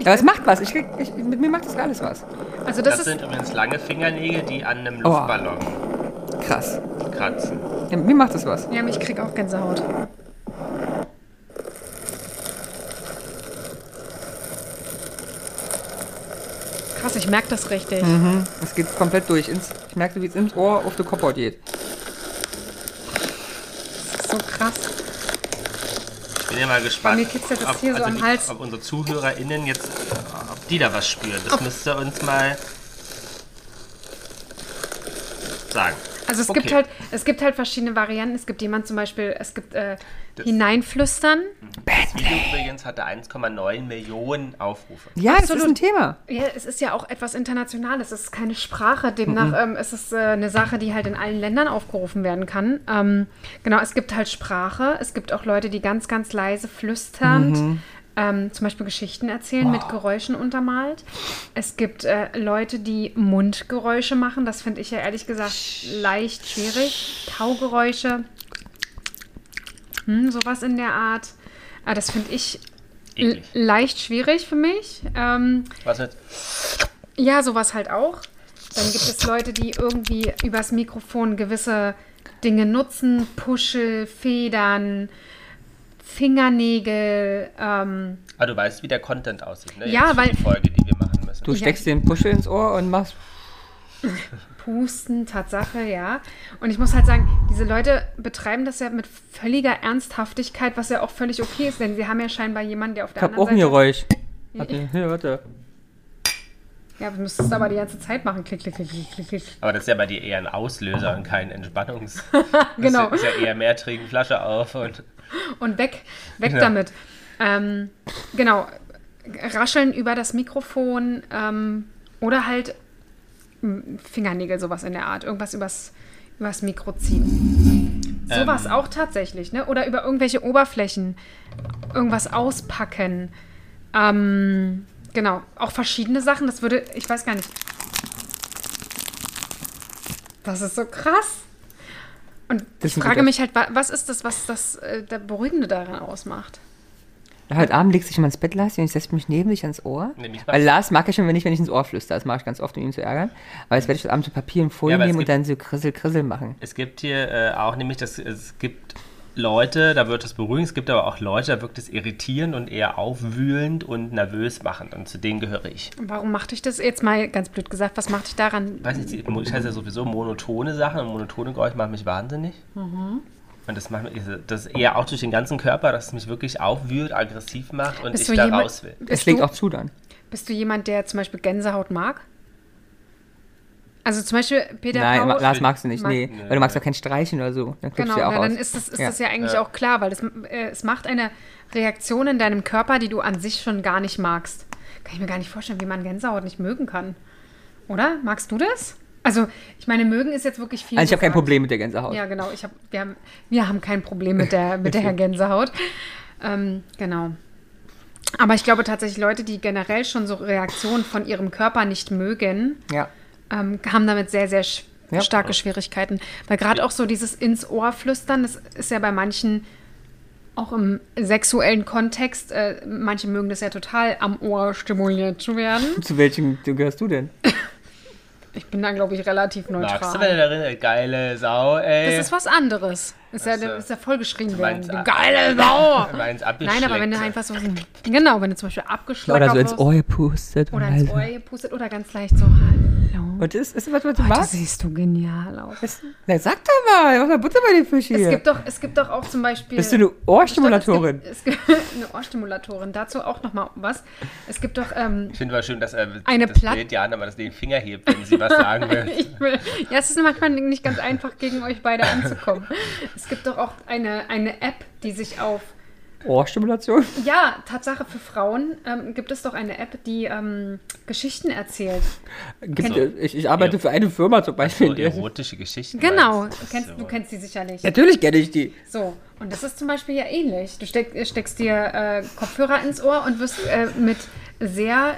Aber 0.00 0.14
es 0.14 0.22
macht 0.22 0.46
was. 0.46 0.60
Ich, 0.60 0.74
ich, 0.74 1.14
mit 1.14 1.40
mir 1.40 1.48
macht 1.48 1.64
das 1.66 1.76
alles 1.76 2.02
was. 2.02 2.24
Also 2.64 2.82
Das, 2.82 2.92
das, 2.96 2.98
ist 3.00 3.04
sind 3.06 3.22
übrigens 3.22 3.52
lange 3.52 3.78
Fingernägel, 3.78 4.42
die 4.42 4.64
an 4.64 4.78
einem 4.78 4.98
Oh. 5.04 5.08
Luftballon 5.08 5.56
Krass. 6.46 6.78
kratzen. 7.16 7.58
Ja, 7.90 7.96
mir 7.96 8.14
macht 8.14 8.34
das 8.34 8.44
was. 8.46 8.68
ja, 8.70 8.86
ich 8.86 9.00
krieg 9.00 9.18
auch 9.18 9.34
Gänsehaut. 9.34 9.82
Krass, 17.06 17.14
ich 17.14 17.28
merke 17.28 17.46
das 17.50 17.70
richtig. 17.70 18.02
Es 18.64 18.74
geht 18.74 18.96
komplett 18.96 19.30
durch. 19.30 19.48
Ins, 19.48 19.68
ich 19.88 19.94
merke, 19.94 20.20
wie 20.20 20.26
es 20.26 20.34
ins 20.34 20.56
Ohr 20.56 20.84
auf 20.84 20.96
die 20.96 21.04
Kopfhaut 21.04 21.36
geht. 21.36 21.60
Das 23.12 24.22
ist 24.22 24.30
so 24.32 24.38
krass. 24.38 24.72
Ich 26.40 26.46
bin 26.48 26.58
ja 26.58 26.66
mal 26.66 26.82
gespannt, 26.82 27.14
Bei 27.16 27.22
mir 27.22 27.28
kitzelt 27.28 27.62
das 27.62 27.78
hier 27.78 27.94
so 27.94 28.02
am 28.02 28.16
die, 28.16 28.22
Hals. 28.22 28.48
ob 28.50 28.58
unsere 28.58 28.82
ZuhörerInnen 28.82 29.66
jetzt, 29.66 29.84
ob 30.50 30.66
die 30.66 30.80
da 30.80 30.92
was 30.92 31.08
spüren. 31.08 31.40
Das 31.48 31.60
müsst 31.60 31.86
ihr 31.86 31.96
uns 31.96 32.20
mal 32.22 32.58
sagen. 35.72 35.94
Also 36.28 36.42
es 36.42 36.50
Okay. 36.50 36.60
gibt 36.60 36.74
halt, 36.74 36.86
es 37.10 37.24
gibt 37.24 37.42
halt 37.42 37.54
verschiedene 37.54 37.94
Varianten. 37.96 38.34
Es 38.34 38.46
gibt 38.46 38.62
jemand 38.62 38.86
zum 38.86 38.96
Beispiel, 38.96 39.34
es 39.38 39.54
gibt 39.54 39.74
äh, 39.74 39.96
hineinflüstern. 40.42 41.40
Das 41.84 42.14
Video 42.14 42.36
übrigens 42.48 42.84
hatte 42.84 43.04
1,9 43.06 43.82
Millionen 43.82 44.54
Aufrufe. 44.60 45.08
Ja, 45.14 45.36
das 45.40 45.50
ist 45.50 45.64
ein 45.64 45.74
Thema. 45.74 46.16
Ja, 46.28 46.44
es 46.54 46.66
ist 46.66 46.80
ja 46.80 46.92
auch 46.92 47.08
etwas 47.08 47.34
Internationales. 47.34 48.12
Es 48.12 48.20
ist 48.22 48.32
keine 48.32 48.54
Sprache. 48.54 49.12
Demnach 49.12 49.52
ähm, 49.62 49.76
ist 49.76 49.92
es 49.92 50.12
äh, 50.12 50.16
eine 50.18 50.50
Sache, 50.50 50.78
die 50.78 50.92
halt 50.94 51.06
in 51.06 51.14
allen 51.14 51.38
Ländern 51.38 51.68
aufgerufen 51.68 52.24
werden 52.24 52.46
kann. 52.46 52.80
Ähm, 52.90 53.26
genau, 53.62 53.78
es 53.80 53.94
gibt 53.94 54.14
halt 54.14 54.28
Sprache. 54.28 54.96
Es 55.00 55.14
gibt 55.14 55.32
auch 55.32 55.44
Leute, 55.44 55.70
die 55.70 55.80
ganz, 55.80 56.08
ganz 56.08 56.32
leise 56.32 56.68
flüsternd 56.68 57.78
ähm, 58.16 58.52
zum 58.52 58.64
Beispiel 58.64 58.86
Geschichten 58.86 59.28
erzählen, 59.28 59.70
mit 59.70 59.88
Geräuschen 59.88 60.34
untermalt. 60.34 61.04
Es 61.54 61.76
gibt 61.76 62.04
äh, 62.04 62.36
Leute, 62.38 62.78
die 62.78 63.12
Mundgeräusche 63.14 64.16
machen. 64.16 64.46
Das 64.46 64.62
finde 64.62 64.80
ich 64.80 64.90
ja 64.90 64.98
ehrlich 64.98 65.26
gesagt 65.26 65.84
leicht 66.00 66.48
schwierig. 66.48 67.28
Kaugeräusche. 67.36 68.24
Hm, 70.06 70.30
sowas 70.30 70.62
in 70.62 70.76
der 70.76 70.92
Art. 70.94 71.28
Ah, 71.84 71.94
das 71.94 72.10
finde 72.10 72.32
ich 72.32 72.58
leicht 73.52 73.98
schwierig 74.00 74.46
für 74.46 74.56
mich. 74.56 75.02
Ähm, 75.14 75.64
Was 75.84 75.98
mit? 75.98 76.10
ja, 77.16 77.42
sowas 77.42 77.74
halt 77.74 77.90
auch. 77.90 78.20
Dann 78.74 78.84
gibt 78.92 79.04
es 79.04 79.24
Leute, 79.24 79.52
die 79.52 79.70
irgendwie 79.70 80.32
übers 80.44 80.72
Mikrofon 80.72 81.36
gewisse 81.36 81.94
Dinge 82.44 82.66
nutzen. 82.66 83.26
Puschel, 83.36 84.06
Federn, 84.06 85.08
Fingernägel. 86.06 87.50
Ähm, 87.58 88.18
Ah, 88.38 88.46
du 88.46 88.56
weißt, 88.56 88.82
wie 88.82 88.88
der 88.88 89.00
Content 89.00 89.42
aussieht, 89.42 89.76
ne? 89.78 89.88
Ja, 89.88 90.08
Jetzt 90.08 90.16
weil- 90.16 90.28
die 90.30 90.36
Folge, 90.42 90.70
die 90.70 90.86
wir 90.86 90.96
machen 90.98 91.20
müssen. 91.26 91.44
Du 91.44 91.52
Ja. 91.52 91.56
steckst 91.58 91.86
den 91.86 92.04
Puschel 92.04 92.30
ins 92.32 92.46
Ohr 92.46 92.74
und 92.74 92.88
machst. 92.90 93.14
Pusten, 94.64 95.26
Tatsache, 95.26 95.80
ja. 95.82 96.20
Und 96.60 96.70
ich 96.70 96.78
muss 96.78 96.94
halt 96.94 97.06
sagen, 97.06 97.28
diese 97.50 97.64
Leute 97.64 98.02
betreiben 98.16 98.64
das 98.64 98.78
ja 98.80 98.90
mit 98.90 99.06
völliger 99.06 99.82
Ernsthaftigkeit, 99.82 100.76
was 100.76 100.88
ja 100.90 101.02
auch 101.02 101.10
völlig 101.10 101.42
okay 101.42 101.68
ist, 101.68 101.80
denn 101.80 101.96
sie 101.96 102.06
haben 102.06 102.20
ja 102.20 102.28
scheinbar 102.28 102.62
jemanden, 102.62 102.96
der 102.96 103.04
auf 103.04 103.10
Ich 103.10 103.14
der 103.14 103.22
hab 103.22 103.38
auch 103.38 103.48
anderen 103.48 103.56
ein 103.56 103.60
Seite... 103.60 103.70
Geräusch. 103.70 104.04
Warte, 104.54 104.88
hier, 104.92 105.10
warte. 105.10 105.38
Ja, 106.98 107.10
du 107.10 107.20
müsstest 107.20 107.52
aber 107.52 107.68
die 107.68 107.74
ganze 107.76 107.98
Zeit 107.98 108.24
machen. 108.24 108.42
Klick, 108.44 108.60
klick, 108.60 108.74
klick, 108.74 108.88
klick, 108.88 109.10
klick, 109.12 109.28
klick. 109.28 109.42
Aber 109.60 109.72
das 109.72 109.82
ist 109.82 109.88
ja 109.88 109.94
bei 109.94 110.06
dir 110.06 110.22
eher 110.22 110.38
ein 110.38 110.46
Auslöser 110.46 111.14
und 111.16 111.24
kein 111.24 111.50
Entspannungs... 111.50 112.22
Genau. 112.78 113.10
Das 113.10 113.20
ist 113.22 113.26
ja 113.38 113.44
eher 113.46 113.54
mehr 113.54 113.76
trinken, 113.76 114.06
Flasche 114.08 114.40
auf 114.42 114.74
und... 114.74 115.02
Und 115.58 115.78
weg, 115.78 116.02
weg 116.38 116.52
Ja. 116.52 116.58
damit. 116.60 116.92
Ähm, 117.38 117.90
genau, 118.36 118.66
rascheln 119.54 119.92
über 119.92 120.14
das 120.14 120.32
Mikrofon 120.32 121.22
ähm, 121.30 121.84
oder 122.20 122.46
halt 122.46 122.74
Fingernägel, 124.10 124.58
sowas 124.60 124.84
in 124.84 124.92
der 124.92 125.06
Art. 125.06 125.24
Irgendwas 125.24 125.52
übers, 125.54 125.92
übers 126.38 126.62
Mikro 126.62 126.92
ziehen. 126.92 128.24
Sowas 128.28 128.66
Ähm. 128.66 128.72
auch 128.72 128.88
tatsächlich, 128.88 129.52
ne? 129.52 129.66
Oder 129.66 129.86
über 129.86 130.02
irgendwelche 130.04 130.42
Oberflächen 130.44 131.16
irgendwas 131.94 132.32
auspacken. 132.32 133.30
Ähm, 133.94 134.86
genau, 135.14 135.42
auch 135.56 135.72
verschiedene 135.72 136.20
Sachen. 136.20 136.46
Das 136.46 136.62
würde, 136.62 136.84
ich 136.94 137.08
weiß 137.08 137.24
gar 137.24 137.34
nicht. 137.34 137.48
Das 140.44 140.60
ist 140.60 140.76
so 140.76 140.84
krass. 140.84 141.38
Und 142.48 142.64
Das 142.80 142.96
ich 142.96 143.02
frage 143.02 143.22
mich 143.22 143.40
halt, 143.40 143.54
wa- 143.54 143.68
was 143.72 143.90
ist 143.90 144.08
das, 144.08 144.22
was 144.24 144.46
das 144.46 144.76
äh, 144.76 145.02
der 145.02 145.18
Beruhigende 145.18 145.66
daran 145.68 145.98
ausmacht? 146.00 146.60
Heute 147.54 147.72
Abend 147.74 147.92
legst 147.92 148.08
du 148.08 148.10
dich 148.10 148.18
mal 148.18 148.26
ins 148.26 148.36
Bett, 148.36 148.56
Lars, 148.56 148.76
und 148.76 148.84
ich 148.84 148.90
setze 148.92 149.14
mich 149.14 149.28
neben 149.28 149.50
dich 149.50 149.62
ans 149.62 149.84
Ohr. 149.84 150.10
Nee, 150.16 150.32
Weil 150.46 150.64
Lars 150.64 150.90
mag 150.90 151.06
ja 151.06 151.12
schon, 151.12 151.28
wenn 151.28 151.36
ich, 151.36 151.44
wenn 151.44 151.52
ich 151.52 151.60
ins 151.60 151.70
Ohr 151.70 151.84
flüster. 151.84 152.16
Das 152.16 152.24
mache 152.24 152.38
ich 152.38 152.44
ganz 152.44 152.58
oft, 152.60 152.76
um 152.76 152.82
ihn 152.82 152.92
zu 152.92 153.02
ärgern. 153.02 153.30
Aber 153.68 153.76
jetzt 153.76 153.86
werde 153.86 153.96
ich 153.98 154.02
heute 154.04 154.12
Abend 154.12 154.24
so 154.24 154.32
Papier 154.32 154.64
und 154.64 154.70
Folie 154.72 154.98
Ja, 154.98 155.06
nehmen 155.06 155.18
und 155.20 155.28
dann 155.28 155.44
so 155.44 155.54
krissel, 155.54 155.92
krissel 155.92 156.24
machen. 156.24 156.56
Es 156.58 156.74
gibt 156.74 157.00
hier 157.02 157.30
äh, 157.30 157.52
auch 157.54 157.76
nämlich, 157.76 157.98
das, 157.98 158.18
es 158.18 158.58
gibt 158.58 158.94
Leute, 159.36 159.92
da 159.94 160.08
wird 160.08 160.24
es 160.24 160.32
beruhigend, 160.32 160.68
es 160.68 160.74
gibt 160.74 160.88
aber 160.88 161.06
auch 161.06 161.20
Leute, 161.20 161.54
da 161.54 161.60
wirkt 161.62 161.76
es 161.76 161.88
irritierend 161.90 162.54
und 162.54 162.68
eher 162.72 162.96
aufwühlend 162.98 163.84
und 163.84 164.12
nervös 164.12 164.62
machend. 164.62 164.94
Und 164.94 165.08
zu 165.08 165.18
denen 165.18 165.40
gehöre 165.40 165.66
ich. 165.66 165.90
Warum 166.00 166.32
macht 166.32 166.52
dich 166.52 166.62
das 166.62 166.78
jetzt 166.78 167.02
mal 167.02 167.28
ganz 167.28 167.50
blöd 167.50 167.68
gesagt? 167.68 167.98
Was 167.98 168.08
macht 168.08 168.26
dich 168.28 168.34
daran? 168.34 168.82
weiß 168.82 168.96
nicht, 168.96 169.12
ich 169.12 169.52
heiße 169.52 169.66
ja 169.66 169.72
sowieso 169.72 170.04
monotone 170.06 170.74
Sachen 170.74 171.00
und 171.00 171.08
monotone 171.08 171.52
Geräusche 171.52 171.76
machen 171.76 171.90
mich 171.90 172.06
wahnsinnig. 172.06 172.54
Mhm. 172.74 173.20
Und 173.68 173.76
das 173.76 173.90
macht 173.90 174.04
mich, 174.04 174.22
das 174.46 174.66
eher 174.66 174.96
auch 174.96 175.04
durch 175.04 175.20
den 175.20 175.30
ganzen 175.32 175.58
Körper, 175.58 175.92
dass 175.92 176.06
es 176.06 176.12
mich 176.14 176.28
wirklich 176.28 176.60
aufwühlt, 176.60 177.12
aggressiv 177.12 177.72
macht 177.72 178.02
und 178.04 178.12
Bist 178.12 178.30
ich 178.30 178.36
da 178.36 178.44
jemand- 178.46 178.64
raus 178.64 178.84
will. 178.84 178.96
Es 179.08 179.24
du, 179.24 179.42
auch 179.42 179.50
zu 179.50 179.68
dann. 179.68 179.90
bist 180.30 180.48
du 180.48 180.52
jemand, 180.54 180.86
der 180.86 181.04
zum 181.04 181.18
Beispiel 181.18 181.40
Gänsehaut 181.40 181.90
mag? 181.90 182.22
Also 184.06 184.22
zum 184.22 184.38
Beispiel 184.38 184.60
Peter 184.80 185.00
Nein, 185.00 185.28
Paul. 185.28 185.40
Lars 185.40 185.60
magst 185.60 185.82
du 185.82 185.88
nicht, 185.88 186.02
Mag- 186.02 186.12
nee. 186.12 186.30
Weil 186.46 186.54
du 186.56 186.60
magst 186.60 186.76
auch 186.76 186.80
kein 186.82 186.94
Streichen 186.94 187.40
oder 187.40 187.52
so. 187.52 187.76
Dann 187.80 187.92
Genau, 187.92 188.16
ja 188.16 188.28
auch 188.28 188.32
na, 188.34 188.42
dann 188.42 188.52
aus. 188.52 188.60
ist 188.60 188.74
das, 188.76 188.88
ist 188.88 189.00
Ja. 189.00 189.08
das 189.08 189.18
ja 189.18 189.28
eigentlich 189.28 189.58
auch 189.58 189.72
klar, 189.72 190.00
weil 190.00 190.12
es, 190.12 190.22
äh, 190.48 190.68
es 190.70 190.84
macht 190.84 191.08
eine 191.08 191.30
Reaktion 191.74 192.28
in 192.28 192.38
deinem 192.38 192.62
Körper, 192.62 193.00
die 193.00 193.08
du 193.08 193.18
an 193.20 193.40
sich 193.40 193.60
schon 193.62 193.82
gar 193.82 193.98
nicht 193.98 194.18
magst. 194.20 194.66
Kann 195.02 195.14
ich 195.14 195.20
mir 195.20 195.26
gar 195.26 195.38
nicht 195.38 195.50
vorstellen, 195.50 195.80
wie 195.80 195.86
man 195.86 196.04
Gänsehaut 196.04 196.44
nicht 196.44 196.60
mögen 196.60 196.86
kann. 196.86 197.16
Oder? 197.88 198.18
Magst 198.22 198.52
du 198.52 198.58
das? 198.58 198.96
Also, 199.24 199.48
ich 199.80 199.88
meine, 199.88 200.04
mögen 200.04 200.30
ist 200.30 200.44
jetzt 200.44 200.60
wirklich 200.60 200.84
viel. 200.86 200.98
Also 200.98 201.08
ich 201.08 201.12
habe 201.12 201.20
kein. 201.20 201.32
Problem 201.32 201.62
mit 201.62 201.72
der 201.72 201.78
Gänsehaut. 201.78 202.14
Ja, 202.14 202.26
genau. 202.26 202.48
Ich 202.54 202.62
hab, 202.62 202.70
wir, 202.92 203.00
haben, 203.00 203.16
wir 203.50 203.66
haben 203.66 203.80
kein 203.80 204.02
Problem 204.02 204.36
mit 204.36 204.52
der, 204.52 204.78
mit 204.78 204.94
der 204.94 205.12
Gänsehaut. 205.14 205.72
Ähm, 206.40 206.84
genau. 206.96 207.32
Aber 208.38 208.54
ich 208.54 208.62
glaube 208.62 208.84
tatsächlich, 208.84 209.18
Leute, 209.18 209.42
die 209.42 209.60
generell 209.60 210.04
schon 210.04 210.28
so 210.28 210.34
Reaktionen 210.36 211.02
von 211.04 211.26
ihrem 211.26 211.50
Körper 211.50 211.84
nicht 211.84 212.12
mögen, 212.12 212.76
Ja. 212.92 213.08
Ähm, 213.50 213.78
haben 213.90 214.06
damit 214.06 214.30
sehr, 214.30 214.48
sehr 214.48 214.62
sch 214.62 214.84
Ja. 215.10 215.20
starke 215.20 215.52
Schwierigkeiten. 215.52 216.18
Weil 216.48 216.56
gerade 216.56 216.84
auch 216.84 216.90
so 216.90 217.06
dieses 217.06 217.34
ins 217.34 217.68
Ohr 217.68 217.92
flüstern, 217.92 218.42
das 218.42 218.56
ist 218.74 218.90
ja 218.90 218.98
bei 218.98 219.12
manchen 219.12 219.64
auch 220.56 220.72
im 220.72 221.00
sexuellen 221.20 221.84
Kontext, 221.84 222.50
äh, 222.50 222.80
manche 222.86 223.28
mögen 223.28 223.48
das 223.50 223.60
ja 223.60 223.68
total 223.68 224.16
am 224.20 224.40
Ohr 224.40 224.72
stimuliert 224.74 225.40
zu 225.42 225.54
werden. 225.56 225.84
Zu 226.02 226.16
welchem 226.16 226.58
gehörst 226.64 227.00
du 227.00 227.08
denn? 227.08 227.28
Ich 228.54 228.64
bin 228.66 228.80
da, 228.82 228.92
glaube 228.92 229.14
ich, 229.14 229.26
relativ 229.26 229.68
Magst 229.68 229.96
du, 230.02 230.20
wenn 230.20 230.20
neutral. 230.20 230.30
er 230.30 230.36
darin 230.48 230.80
geile 230.80 231.36
Sau, 231.36 231.76
ey. 231.76 232.16
Das 232.16 232.26
ist 232.26 232.32
was 232.32 232.46
anderes. 232.46 233.14
Ist 233.36 233.46
ja, 233.46 233.58
so. 233.58 233.68
ist 233.68 233.90
ja 233.90 233.96
vollgeschrien 233.96 234.56
werden. 234.58 234.82
Du 234.82 235.04
geile 235.04 235.54
Sau! 235.56 236.06
Nein, 236.16 236.84
aber 236.84 237.00
wenn 237.00 237.10
du 237.10 237.18
einfach 237.18 237.42
so, 237.42 237.54
genau, 238.02 238.40
wenn 238.40 238.50
du 238.50 238.56
zum 238.56 238.68
Beispiel 238.68 238.84
abgeschlagen 238.86 239.42
Oder 239.42 239.52
so 239.52 239.58
ins 239.58 239.78
Ohr 239.78 239.94
gepustet. 239.94 240.72
oder 240.72 240.88
ins 240.88 241.10
halt- 241.10 241.28
Ohr 241.28 241.32
gepustet 241.34 241.72
oder 241.72 241.88
ganz 241.88 242.12
leicht 242.12 242.36
so, 242.38 242.44
hallo. 242.44 242.82
Und 243.38 243.54
ist, 243.54 243.76
ist 243.76 243.86
das 243.86 243.92
was, 243.92 244.02
was 244.02 244.14
du 244.16 244.22
Heute 244.22 244.28
machst? 244.30 244.52
siehst 244.52 244.82
du 244.82 244.90
genial 244.94 245.58
aus. 245.58 245.82
Ist- 245.82 246.00
Na, 246.26 246.38
sag 246.38 246.56
doch 246.64 246.72
mal, 247.02 247.18
mach 247.18 247.28
mal 247.28 247.38
Butter 247.38 247.58
bei 247.68 247.74
den 247.74 247.84
Fisch 247.84 248.06
hier. 248.06 248.18
Es 248.20 248.30
gibt, 248.30 248.46
doch, 248.46 248.60
es 248.64 248.80
gibt 248.80 248.96
doch 248.96 249.10
auch 249.10 249.26
zum 249.28 249.42
Beispiel. 249.42 249.76
Bist 249.76 249.92
du 249.92 249.96
eine 249.96 250.10
Ohrstimulatorin? 250.24 251.20
Es 251.22 251.44
gibt, 251.44 251.58
es 251.58 251.66
gibt 251.66 251.80
eine 251.96 252.06
Ohrstimulatorin. 252.14 252.92
Dazu 252.92 253.20
auch 253.22 253.42
noch 253.42 253.52
mal 253.52 253.68
was. 253.74 254.02
Es 254.48 254.58
gibt 254.58 254.78
doch. 254.78 254.86
Ähm, 254.96 255.28
Ich 255.32 255.36
finde 255.36 255.52
mal 255.52 255.62
schön, 255.62 255.80
dass 255.80 255.92
er 255.92 256.08
Eine 256.24 256.46
das 256.46 256.58
Platt- 256.58 256.76
Bild 256.76 256.90
Jana 256.90 257.18
mal 257.18 257.26
das 257.26 257.36
den 257.36 257.52
Finger 257.52 257.76
hebt, 257.76 258.08
wenn 258.08 258.24
sie 258.24 258.40
was 258.40 258.52
sagen 258.56 258.88
will. 258.90 259.10
ich 259.18 259.38
will, 259.38 259.58
ja, 259.90 259.98
es 259.98 260.08
ist 260.10 260.18
manchmal 260.22 260.48
nicht 260.48 260.82
ganz 260.82 260.98
einfach, 260.98 261.36
gegen 261.36 261.62
euch 261.62 261.82
beide 261.82 262.04
anzukommen. 262.04 262.66
Es 263.14 263.25
gibt 263.28 263.46
doch 263.46 263.58
auch 263.58 263.72
eine, 263.86 264.28
eine 264.30 264.60
App, 264.62 264.84
die 265.02 265.12
sich 265.12 265.40
auf. 265.40 265.60
Ohrstimulation? 266.24 267.04
Ja, 267.24 267.62
Tatsache 267.68 268.04
für 268.04 268.18
Frauen 268.18 268.76
ähm, 268.84 269.14
gibt 269.14 269.30
es 269.30 269.42
doch 269.42 269.54
eine 269.54 269.78
App, 269.78 270.02
die 270.04 270.24
ähm, 270.24 270.80
Geschichten 271.06 271.50
erzählt. 271.50 272.02
Gibt, 272.62 272.88
So. 272.88 273.00
ich, 273.20 273.36
ich 273.36 273.48
arbeite 273.48 273.74
Ja. 273.74 273.78
für 273.78 273.90
eine 273.90 274.10
Firma 274.10 274.42
zum 274.42 274.56
Beispiel. 274.56 274.88
So 274.88 274.94
die- 274.94 275.02
erotische 275.02 275.56
Geschichten. 275.56 276.00
Genau, 276.00 276.46
du 276.46 276.56
kennst, 276.70 276.88
So. 276.88 276.94
du 276.96 277.04
kennst 277.04 277.30
die 277.30 277.36
sicherlich. 277.36 277.82
Natürlich 277.82 278.18
kenne 278.20 278.38
ich 278.38 278.50
die. 278.50 278.74
So, 278.88 279.16
und 279.38 279.52
das 279.52 279.62
ist 279.62 279.78
zum 279.78 279.86
Beispiel 279.86 280.16
ja 280.16 280.24
ähnlich. 280.24 280.78
Du 280.78 280.86
steck, 280.86 281.12
steckst 281.26 281.60
dir 281.60 281.74
äh, 281.94 282.22
Kopfhörer 282.34 282.82
ins 282.82 283.00
Ohr 283.00 283.22
und 283.24 283.38
wirst 283.38 283.64
äh, 283.68 283.86
mit 283.96 284.16
sehr 284.60 285.16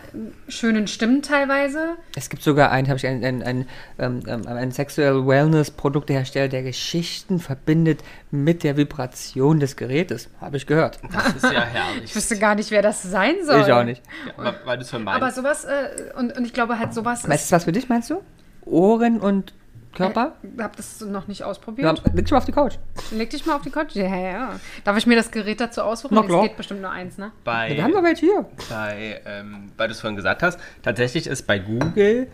schönen 0.48 0.86
Stimmen 0.86 1.22
teilweise. 1.22 1.96
Es 2.16 2.28
gibt 2.28 2.42
sogar 2.42 2.70
einen, 2.70 2.88
habe 2.88 2.96
ich 2.96 3.06
ein, 3.06 3.24
ein, 3.24 3.42
ein, 3.42 3.68
ähm, 3.98 4.22
ähm, 4.26 4.46
ein 4.46 4.72
Sexual 4.72 5.26
Wellness 5.26 5.70
Produktehersteller, 5.70 6.48
der 6.48 6.62
Geschichten 6.62 7.38
verbindet 7.38 8.02
mit 8.30 8.64
der 8.64 8.76
Vibration 8.76 9.60
des 9.60 9.76
Gerätes. 9.76 10.28
Habe 10.40 10.56
ich 10.56 10.66
gehört. 10.66 10.98
Das 11.12 11.34
ist 11.34 11.44
ja 11.44 11.64
herrlich. 11.64 12.04
Ich 12.04 12.16
wüsste 12.16 12.38
gar 12.38 12.54
nicht, 12.54 12.70
wer 12.70 12.82
das 12.82 13.02
sein 13.02 13.36
soll. 13.44 13.60
Ich 13.60 13.72
auch 13.72 13.84
nicht. 13.84 14.02
Ja, 14.26 14.32
aber 14.36 14.54
weil 14.64 14.78
du 14.78 14.82
es. 14.82 14.92
Aber 14.92 15.30
sowas, 15.30 15.64
äh, 15.64 16.12
und, 16.16 16.36
und 16.36 16.44
ich 16.44 16.52
glaube 16.52 16.78
halt 16.78 16.92
sowas 16.92 17.28
Weißt 17.28 17.44
ist, 17.44 17.52
du 17.52 17.56
was 17.56 17.64
für 17.64 17.72
dich, 17.72 17.88
meinst 17.88 18.10
du? 18.10 18.22
Ohren 18.64 19.20
und 19.20 19.52
Körper? 19.94 20.32
ich 20.42 20.62
habe 20.62 20.76
das 20.76 21.00
noch 21.00 21.26
nicht 21.28 21.40
Ja, 21.40 21.46
ausprobiert. 21.46 22.02
leg 22.12 22.24
dich 22.24 22.30
mal 22.32 22.38
auf 22.38 22.44
die 22.44 22.52
Couch. 22.52 22.74
Leg 23.10 23.30
dich 23.30 23.46
mal 23.46 23.56
auf 23.56 23.62
die 23.62 23.70
Couch. 23.70 23.94
Ja, 23.94 24.06
ja, 24.06 24.18
ja. 24.30 24.60
Darf 24.84 24.96
ich 24.96 25.06
mir 25.06 25.16
das 25.16 25.30
Gerät 25.30 25.60
dazu 25.60 25.82
aussuchen? 25.82 26.14
Na 26.14 26.22
Es 26.22 26.42
geht 26.48 26.56
bestimmt 26.56 26.82
nur 26.82 26.90
eins, 26.90 27.18
ne? 27.18 27.32
bei, 27.44 27.74
Wir 27.76 27.82
haben 27.82 27.92
doch 27.92 28.02
welche 28.02 28.26
hier. 28.26 28.44
bei 28.68 29.20
ähm, 29.26 29.70
weil 29.76 29.88
du 29.88 29.92
es 29.92 30.00
vorhin 30.00 30.16
gesagt 30.16 30.42
hast, 30.42 30.58
tatsächlich 30.82 31.26
ist 31.26 31.46
bei 31.46 31.58
Google 31.58 32.28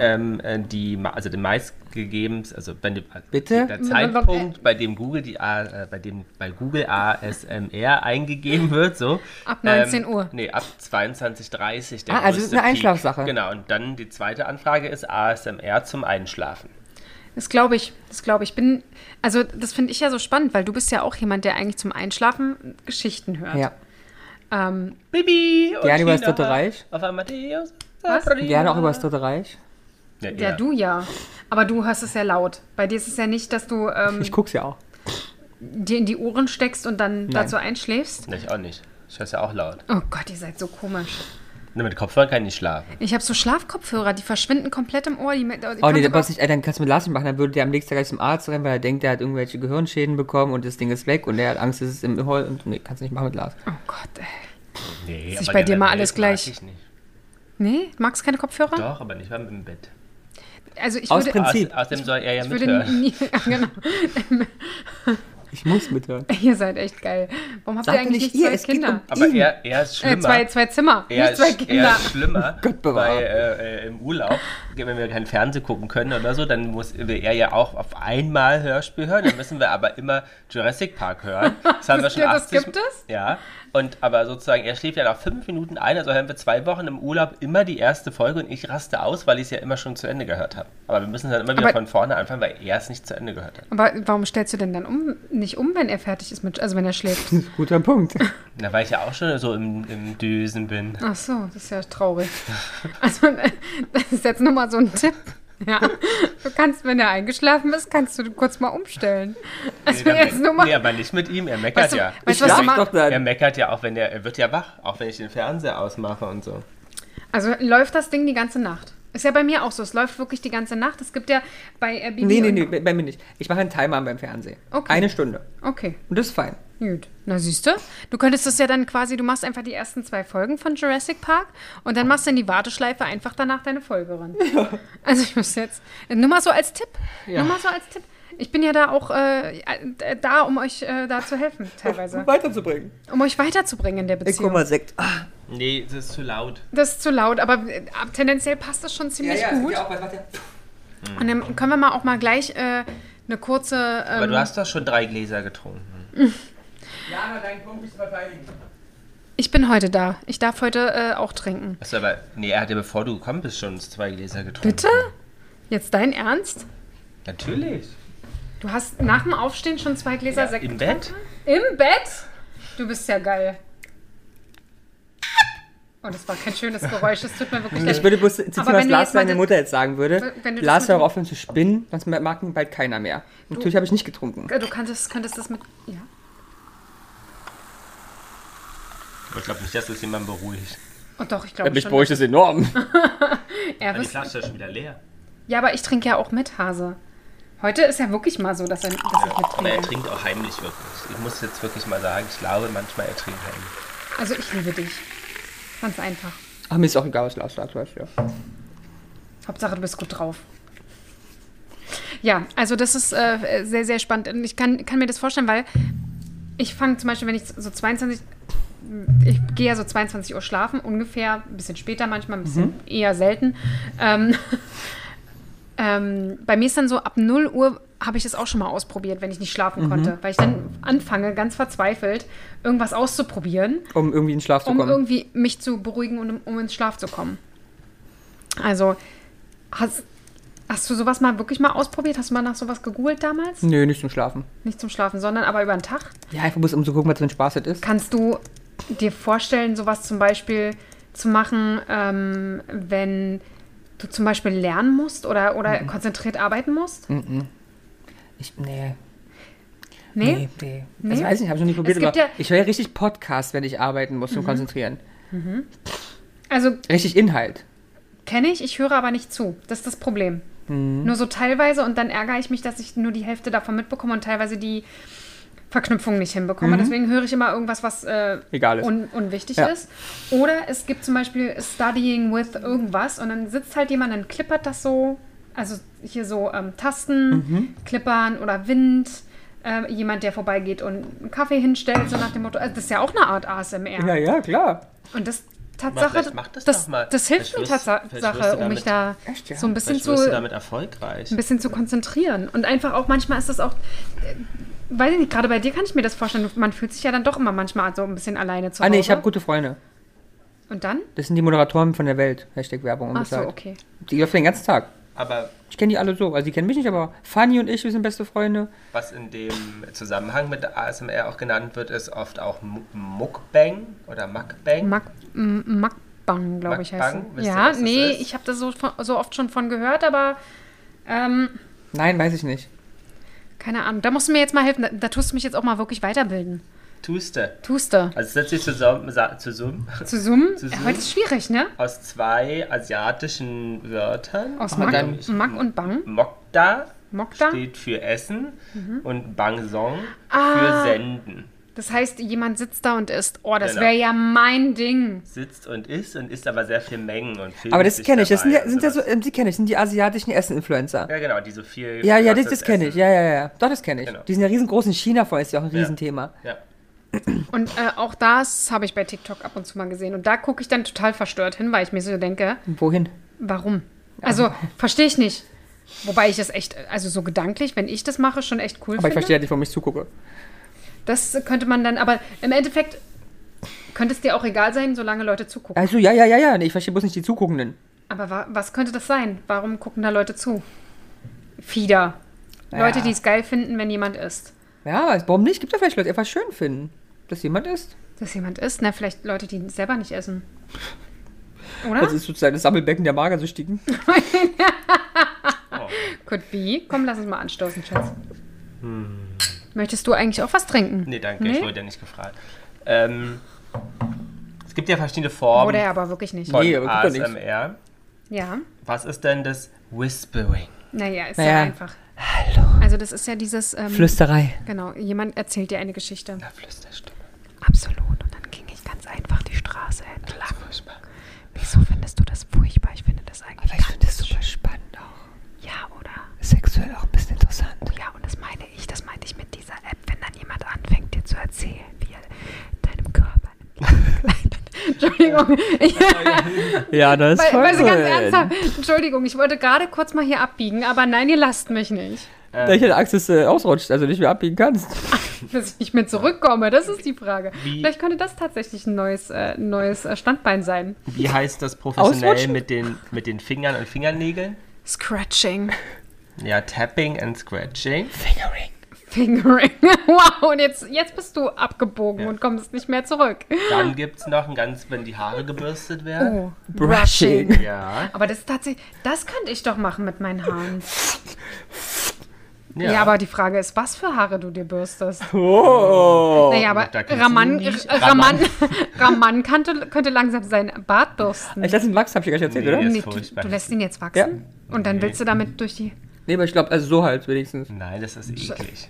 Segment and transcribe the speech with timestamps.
[0.00, 3.66] ähm, äh, die, also der meistgegeben, also wenn die, Bitte?
[3.66, 8.96] der Zeitpunkt, bei dem Google die A- äh, bei dem bei Google ASMR eingegeben wird,
[8.96, 10.28] so Ab 19 Uhr.
[10.32, 12.70] Nee, ab 22:30 der Ah, also größte eine Peak.
[12.70, 13.24] Einschlafsache.
[13.24, 16.70] Genau, und dann die zweite Anfrage ist ASMR zum Einschlafen.
[17.34, 17.92] Das glaube ich.
[18.08, 18.54] Das glaube ich.
[18.54, 18.82] Bin,
[19.22, 21.78] also das finde ich ja so spannend, weil du bist ja auch jemand, der eigentlich
[21.78, 23.56] zum Einschlafen Geschichten hört.
[23.56, 23.72] Ja.
[24.50, 26.84] Ähm, Bibi und Gerne über das Dritte Reich.
[26.90, 27.72] Auf Amadeus.
[28.02, 28.24] Was?
[28.26, 29.56] Gerne auch über das Dritte Reich.
[30.20, 30.52] Ja, ja, ja.
[30.56, 31.06] du ja.
[31.48, 32.60] Aber du hörst es ja laut.
[32.76, 34.76] Bei dir ist es ja nicht, dass du ähm, Ich guck's ja auch.
[35.60, 38.28] dir in die Ohren steckst und dann dazu einschläfst.
[38.28, 38.82] Nee, ich auch nicht.
[39.08, 39.78] Ich höre es ja auch laut.
[39.88, 41.18] Oh Gott, ihr seid so komisch.
[41.74, 42.86] Nur mit Kopfhörern kann ich nicht schlafen.
[42.98, 45.34] Ich habe so Schlafkopfhörer, die verschwinden komplett im Ohr.
[45.34, 47.54] Die, die Oh nee, was nicht, dann kannst du mit Lars nicht machen, dann würde
[47.54, 50.16] der am nächsten Tag gleich zum Arzt rennen, weil er denkt, der hat irgendwelche Gehirnschäden
[50.16, 52.66] bekommen und das Ding ist weg und er hat Angst, dass es im Ohr und
[52.66, 53.54] nee, kannst du nicht machen mit Lars.
[53.66, 54.26] oh Gott, ey.
[55.06, 56.48] Nee, Ist bei dir mal alles mag gleich?
[56.48, 56.76] Ich nicht.
[57.58, 58.76] Nee, magst keine Kopfhörer?
[58.76, 59.90] Doch, aber nicht beim im Bett.
[60.80, 61.70] Also ich Aus würde, Prinzip.
[61.72, 63.00] Aus, außerdem soll er ja ich würde mithören.
[63.00, 63.66] nie, ja, genau.
[65.54, 66.24] Ich muss mithören.
[66.40, 67.28] Ihr seid echt geil.
[67.64, 68.88] Warum habt Sag ihr eigentlich nicht ihr, zwei es Kinder?
[68.88, 70.20] um- Aber er, er ist Äh, schlimmer.
[70.22, 71.74] zwei, zwei Zimmer, er, nicht zwei ist, Kinder.
[71.84, 73.16] er ist schlimmer, Gott bewahre.
[73.16, 74.38] weil äh, äh, im Urlaub,
[74.74, 77.94] wenn wir kein Fernsehen gucken können oder so, dann muss will er ja auch auf
[78.00, 79.24] einmal Hörspiel hören.
[79.26, 81.54] Dann müssen wir aber immer Jurassic Park hören.
[81.62, 83.04] Das haben wir schon ihr, das 80 gibt es?
[83.08, 83.38] Ja.
[83.74, 86.86] Und aber sozusagen, er schläft ja nach fünf Minuten ein, also hören wir zwei Wochen
[86.86, 89.78] im Urlaub immer die erste Folge und ich raste aus, weil ich es ja immer
[89.78, 90.68] schon zu Ende gehört habe.
[90.88, 93.16] Aber wir müssen dann immer wieder Aber- von vorne anfangen, weil er es nicht zu
[93.16, 93.64] Ende gehört hat.
[93.70, 96.76] Aber warum stellst du denn dann um, nicht um, wenn er fertig ist mit, also
[96.76, 97.32] wenn er schläft?
[97.56, 98.14] Guter Punkt.
[98.60, 100.98] Na, weil ich ja auch schon so im, im Düsen bin.
[101.02, 102.28] Ach so, das ist ja traurig.
[103.00, 103.26] Also,
[103.94, 105.14] das ist jetzt nur mal so ein Tipp.
[105.66, 109.36] Ja, du kannst, wenn er eingeschlafen ist, kannst du kurz mal umstellen.
[109.84, 110.64] Also Nee, jetzt nur mal.
[110.64, 112.12] nee, aber nicht mit ihm, er meckert Weißt du, ja.
[112.24, 113.12] weißt du, was Schlaf du mal, doch dann.
[113.12, 115.78] Er meckert ja auch, wenn er, er wird ja wach, auch wenn ich den Fernseher
[115.80, 116.62] ausmache und so.
[117.30, 118.92] Also läuft das Ding die ganze Nacht.
[119.12, 119.82] Ist ja bei mir auch so.
[119.82, 121.00] Es läuft wirklich die ganze Nacht.
[121.00, 121.42] Es gibt ja
[121.78, 123.20] bei Bibi Nee, nee, nee, bei, mir nicht.
[123.38, 124.56] Ich mache einen Timer beim Fernsehen.
[124.70, 124.92] Okay.
[124.92, 125.44] Eine Stunde.
[125.60, 126.56] Okay, Und das ist fein.
[126.78, 127.08] gut.
[127.26, 127.70] Na siehst du,
[128.10, 131.20] du könntest das ja dann quasi, du machst einfach die ersten zwei Folgen von Jurassic
[131.20, 131.46] Park
[131.84, 134.34] und dann machst du in die Warteschleife einfach danach deine Folge ran.
[135.04, 136.88] Also ich muss jetzt, nur mal so als Tipp,
[137.26, 138.02] nur mal so als Tipp.
[138.38, 142.26] Ich bin ja da auch äh, äh, da, um euch äh, da zu helfen, teilweise.
[142.26, 142.90] Weiterzubringen.
[143.10, 144.44] Um euch weiterzubringen in der Ich Beziehung.
[144.46, 144.94] guck mal, Sekt.
[144.96, 146.60] Ah, Nee, das ist zu laut.
[146.72, 147.82] Das ist zu laut, aber äh,
[148.14, 149.76] tendenziell passt das schon ziemlich gut.
[149.76, 150.24] Auch, was macht der?
[151.20, 152.84] Und dann können wir mal auch mal gleich äh,
[153.28, 153.76] eine kurze.
[153.76, 155.80] Ähm, Aber du hast doch schon drei Gläser getrunken.
[157.10, 158.40] Jana, deinen Punkt ist verteidigen.
[159.36, 160.16] ich bin heute da.
[160.26, 161.76] Ich darf heute äh, auch trinken.
[161.80, 164.68] Achso, aber, nee, er hatte, bevor du gekommen bist, schon zwei Gläser getrunken.
[164.76, 164.88] Bitte?
[165.68, 166.66] Jetzt dein Ernst?
[167.26, 167.86] Natürlich.
[168.62, 170.78] Du hast nach dem Aufstehen schon zwei Gläser Ja, Sekt Im?
[170.78, 171.12] Bett?
[171.46, 171.88] Im Bett?
[172.78, 173.58] Du bist ja geil.
[176.04, 177.20] Oh, das war kein schönes Geräusch.
[177.20, 178.02] Das tut mir wirklich Ich leid.
[178.02, 180.32] würde bloß zitieren, was wenn du Lars das- Mutter jetzt sagen würde.
[180.42, 183.22] Wenn du das Lars, hör aufhören zu spinnen, sonst mag ihn bald keiner mehr.
[183.48, 184.48] Natürlich habe ich nicht getrunken.
[184.48, 185.60] Du könntest, könntest das mit.
[185.86, 185.94] Ja.
[189.36, 190.78] Ich glaube nicht, dass das jemand beruhigt.
[191.18, 191.90] Oh doch, ich glaube Mich schon.
[191.90, 192.68] beruhigt das enorm.
[193.78, 195.00] Er Aber die Flasche ist schon wieder leer.
[195.46, 196.96] ja, aber ich trinke ja auch mit, Hase.
[197.62, 199.88] Heute ist ja wirklich mal so, dass, er, dass ich Aber er mittrinke.
[199.88, 201.10] trinkt auch heimlich wirklich.
[201.10, 204.18] Ich muss jetzt wirklich mal sagen, ich glaube manchmal, er trinkt heimlich.
[204.18, 204.90] Also ich liebe dich.
[205.80, 206.32] Ganz einfach.
[206.68, 208.00] Ach, mir ist auch egal, was Lars sagt, weißt du.
[208.00, 208.06] Ja.
[209.46, 210.38] Hauptsache, du bist gut drauf.
[212.20, 214.28] Ja, also das ist äh, sehr, sehr spannend.
[214.28, 215.64] Und ich kann, kann mir das vorstellen, weil
[216.56, 218.20] ich fange zum Beispiel, wenn ich so 22,
[219.24, 223.14] ich gehe ja so 22 Uhr schlafen, ungefähr, ein bisschen später manchmal, ein bisschen eher
[223.14, 223.54] selten.
[224.00, 224.34] Ähm,
[225.82, 228.68] ähm, bei mir ist dann so, ab 0 Uhr habe ich das auch schon mal
[228.68, 232.24] ausprobiert, wenn ich nicht schlafen konnte, weil ich dann anfange, ganz verzweifelt,
[232.62, 234.88] irgendwas auszuprobieren Um irgendwie in den Schlaf zu um kommen.
[234.90, 237.38] irgendwie mich zu beruhigen und um, um ins Schlaf zu kommen.
[238.62, 238.94] Also,
[239.72, 240.04] hast,
[240.68, 242.16] hast du sowas mal wirklich mal ausprobiert?
[242.16, 243.62] Hast du mal nach sowas gegoogelt damals?
[243.62, 244.44] Nö, nicht zum Schlafen.
[244.62, 246.10] Nicht zum Schlafen, sondern aber über den Tag.
[246.30, 247.82] Ja, einfach bloß um zu gucken, was für ein Spaß das ist.
[247.82, 248.38] Kannst du
[249.00, 250.72] dir vorstellen, sowas zum Beispiel
[251.12, 253.40] zu machen, ähm, wenn
[254.02, 255.86] du zum Beispiel lernen musst oder, oder Mhm.
[255.86, 257.08] konzentriert arbeiten musst?
[258.38, 258.94] Ich, nee.
[260.14, 260.32] Nee?
[260.32, 260.84] Nee, nee.
[260.98, 261.10] Nee?
[261.14, 262.00] Das weiß ich nicht, habe ich noch nie probiert.
[262.16, 262.30] ja- Mhm.
[262.38, 264.98] ich höre ja richtig Podcasts, wenn ich arbeiten muss, zum Konzentrieren.
[266.48, 267.64] Also Richtig Inhalt.
[268.26, 269.56] Kenne ich, ich höre aber nicht zu.
[269.68, 270.42] Das ist das Problem.
[270.68, 271.04] Mhm.
[271.04, 274.12] Nur so teilweise und dann ärgere ich mich, dass ich nur die Hälfte davon mitbekomme
[274.12, 274.84] und teilweise die
[275.72, 276.76] Verknüpfung nicht hinbekomme.
[276.76, 278.42] Deswegen höre ich immer irgendwas, was äh, Mhm.
[278.52, 278.86] Egal ist.
[278.86, 279.66] un unwichtig Ja.
[279.66, 279.88] ist.
[280.30, 284.66] Oder es gibt zum Beispiel Studying with irgendwas und dann sitzt halt jemand, dann klippert
[284.66, 285.18] das so.
[285.54, 287.74] Also hier so ähm, Tasten, Mhm.
[287.84, 289.10] Klippern oder Wind.
[289.64, 292.58] Ähm, jemand, der vorbeigeht und einen Kaffee hinstellt, so nach dem Motto.
[292.58, 294.04] Also das ist ja auch eine Art ASMR.
[294.06, 294.86] Ja, ja, klar.
[295.14, 295.44] Und das
[295.78, 297.06] Tatsache, vielleicht mach das das, doch mal.
[297.10, 299.56] das hilft mir Tatsache, um mich damit- da Echt, ja?
[299.56, 301.30] so ein bisschen zu, damit erfolgreich.
[301.30, 302.48] ein bisschen zu konzentrieren.
[302.52, 303.74] Und einfach auch, manchmal ist das auch,
[304.22, 304.34] äh,
[304.98, 307.12] weiß ich nicht, gerade bei dir kann ich mir das vorstellen, man fühlt sich ja
[307.12, 308.90] dann doch immer manchmal so ein bisschen alleine zu Ah, Hause.
[308.92, 309.76] nee, ich habe gute Freunde.
[310.68, 311.00] Und dann?
[311.16, 312.46] Das sind die Moderatoren von der Welt.
[312.54, 313.48] Hashtag Werbung Ach so, unbezahlt.
[313.48, 313.74] okay.
[314.10, 314.88] Die läuft den ganzen Tag.
[315.14, 316.34] Aber Ich kenne die alle so.
[316.34, 318.68] Also die kennen mich nicht, aber Fanny und ich, wir sind beste Freunde.
[318.92, 319.52] was in dem
[319.92, 324.88] Zusammenhang mit ASMR auch genannt wird, ist oft auch Mu- Mukbang oder Mukbang.
[324.88, 325.02] Mak
[325.34, 327.46] M- Makbang, glaube ich, heißt es.
[327.46, 328.20] Ja, nee, ist?
[328.22, 330.36] ich habe das so, so oft schon von gehört, aber
[331.06, 331.50] ähm,
[331.92, 332.68] Nein, weiß ich nicht.
[333.62, 334.02] Keine Ahnung.
[334.02, 334.82] Da musst du mir jetzt mal helfen.
[334.82, 336.60] Da, da tust du mich jetzt auch mal wirklich weiterbilden.
[337.02, 337.56] Tuste.
[337.62, 338.10] Tust du.
[338.14, 340.56] Also setzt sich zusammen, sa- zusammen Zu zoomen?
[340.56, 340.86] Zu Ja, zoomen?
[340.86, 341.66] heute ist schwierig, ne?
[341.76, 344.58] aus zwei asiatischen Wörtern.
[344.60, 346.02] Aus Mak, Mak und Bang.
[346.04, 347.48] Mokda Mokda?
[347.48, 349.00] steht für Essen Mhm.
[349.02, 349.98] und Bangsong
[350.28, 350.54] Ah.
[350.58, 351.44] für Senden.
[351.74, 353.40] Das heißt, jemand sitzt da und isst.
[353.42, 353.82] Oh, das Genau.
[353.82, 355.22] wäre ja mein Ding.
[355.24, 358.28] Sitzt und isst und isst aber sehr viel Mengen und filmt Aber das kenne ich.
[358.28, 361.08] Das sind ja, sind ja so, die kenne ich, sind die asiatischen Essen-Influencer.
[361.10, 362.04] Ja, genau, die so viel.
[362.04, 362.94] Ja, ja, das, das kenne ich.
[362.94, 363.50] Ja, ja, ja.
[363.58, 364.08] Doch, das kenne ich.
[364.08, 364.20] Genau.
[364.28, 365.78] Die sind ja riesengroß in China, vor ist ja auch ein Ja.
[365.80, 366.34] Riesenthema.
[366.44, 366.56] Ja.
[367.52, 370.14] Und äh, auch das habe ich bei TikTok ab und zu mal gesehen.
[370.14, 373.08] Und da gucke ich dann total verstört hin, weil ich mir so denke, Wohin?
[373.38, 373.82] warum?
[374.20, 375.44] Also, verstehe ich nicht.
[376.04, 378.96] Wobei ich es echt, also so gedanklich, wenn ich das mache, schon echt cool Aber
[378.96, 379.12] ich finde.
[379.14, 380.06] verstehe ja nicht, warum ich zugucke.
[381.04, 382.98] Das könnte man dann, aber im Endeffekt
[383.94, 385.80] könnte es dir auch egal sein, solange Leute zugucken.
[385.80, 386.58] Also, ja, ja, ja, ja.
[386.58, 387.74] Nee, ich verstehe bloß nicht die Zuguckenden.
[388.08, 389.38] Aber wa was könnte das sein?
[389.46, 390.62] Warum gucken da Leute zu?
[391.60, 392.14] Fieder.
[392.70, 392.86] Ja.
[392.86, 394.52] Leute, die es geil finden, wenn jemand isst.
[394.84, 395.60] Ja, warum nicht?
[395.60, 396.90] Gibt ja vielleicht Leute, die einfach schön finden,
[397.28, 397.96] dass jemand isst.
[398.18, 400.42] Dass jemand isst, na, vielleicht Leute, die selber nicht essen.
[401.88, 402.00] Oder?
[402.00, 403.80] Das ist sozusagen das Sammelbecken der Magersüchtigen.
[406.26, 406.82] Could be.
[406.88, 408.12] Komm, lass uns mal anstoßen, Schatz.
[409.74, 411.04] Möchtest du eigentlich auch was trinken?
[411.06, 411.52] Nee, danke, Nee?
[411.52, 412.36] ich wurde ja nicht gefragt.
[412.86, 413.40] Ähm,
[414.66, 416.50] es gibt ja verschiedene Formen Wurde er aber wirklich nicht.
[416.50, 416.90] von Nee, aber.
[416.90, 417.74] ASMR.
[418.30, 418.58] Ja.
[418.84, 420.68] Was ist denn das Whispering?
[420.92, 421.50] Naja, ist Naja.
[421.50, 421.94] ja einfach.
[422.16, 422.66] Hallo.
[422.82, 424.54] Also das ist ja dieses, ähm, Flüsterei.
[424.66, 426.36] genau, jemand erzählt dir eine Geschichte.
[426.40, 427.16] Na, Flüsterstimme.
[427.66, 427.98] Absolut.
[428.22, 430.48] Und dann ging ich ganz einfach die Straße entlang.
[430.64, 430.96] Furchtbar.
[431.54, 432.90] Wieso findest du das furchtbar?
[432.94, 435.64] Ich finde das eigentlich Aber ich finde das super spannend auch.
[435.64, 436.10] Ja, oder?
[436.40, 437.74] Sexuell auch ein bisschen interessant.
[437.80, 440.64] Oh ja, und das meine ich, das meinte ich mit dieser App, wenn dann jemand
[440.66, 443.50] anfängt, dir zu erzählen, wie er deinem Körper
[444.88, 445.94] Entschuldigung, ich,
[446.90, 450.40] Ja, das ist voll weil sie ganz ernsthaft, Entschuldigung, ich wollte gerade kurz mal hier
[450.40, 452.26] abbiegen, aber nein, ihr lasst mich nicht.
[452.52, 454.86] Da ich hätte Angst, dass du ausrutscht, also nicht mehr abbiegen kannst.
[455.52, 457.50] Dass ich nicht mehr zurückkomme, das ist die Frage.
[457.64, 460.94] Wie- Vielleicht könnte das tatsächlich ein neues, äh, neues äh, Standbein sein.
[461.06, 464.56] Wie heißt das professionell mit den, mit den Fingern und Fingernägeln?
[464.86, 465.72] Scratching.
[466.44, 468.06] Ja, Tapping and Scratching.
[468.08, 468.70] Fingering.
[469.12, 469.70] Fingering.
[470.06, 472.28] Wow, und jetzt, jetzt bist du abgebogen Ja.
[472.28, 473.38] und kommst nicht mehr zurück.
[473.70, 476.38] Dann gibt es noch ein ganz, wenn die Haare gebürstet werden.
[476.38, 477.60] Oh, Brushing.
[477.62, 478.10] Ja.
[478.12, 480.82] Aber das ist tatsächlich, das könnte ich doch machen mit meinen Haaren.
[482.74, 485.22] Ja, Ja, aber die Frage ist, was für Haare du dir bürstest.
[485.34, 486.50] Oh.
[486.52, 487.74] Naja, aber Raman, ihn.
[487.88, 488.38] Raman,
[488.98, 491.62] Raman könnte, könnte langsam sein Bart bürsten.
[491.64, 492.72] Ich lasse den Max, hab ich gar nicht erzählt, Nee.
[492.72, 492.82] oder?
[492.82, 495.92] Nee, du, du lässt ihn jetzt wachsen und dann willst du damit durch die.
[496.26, 497.68] Nee, aber ich glaube, also so halt wenigstens.
[497.68, 498.88] Nein, das ist eklig.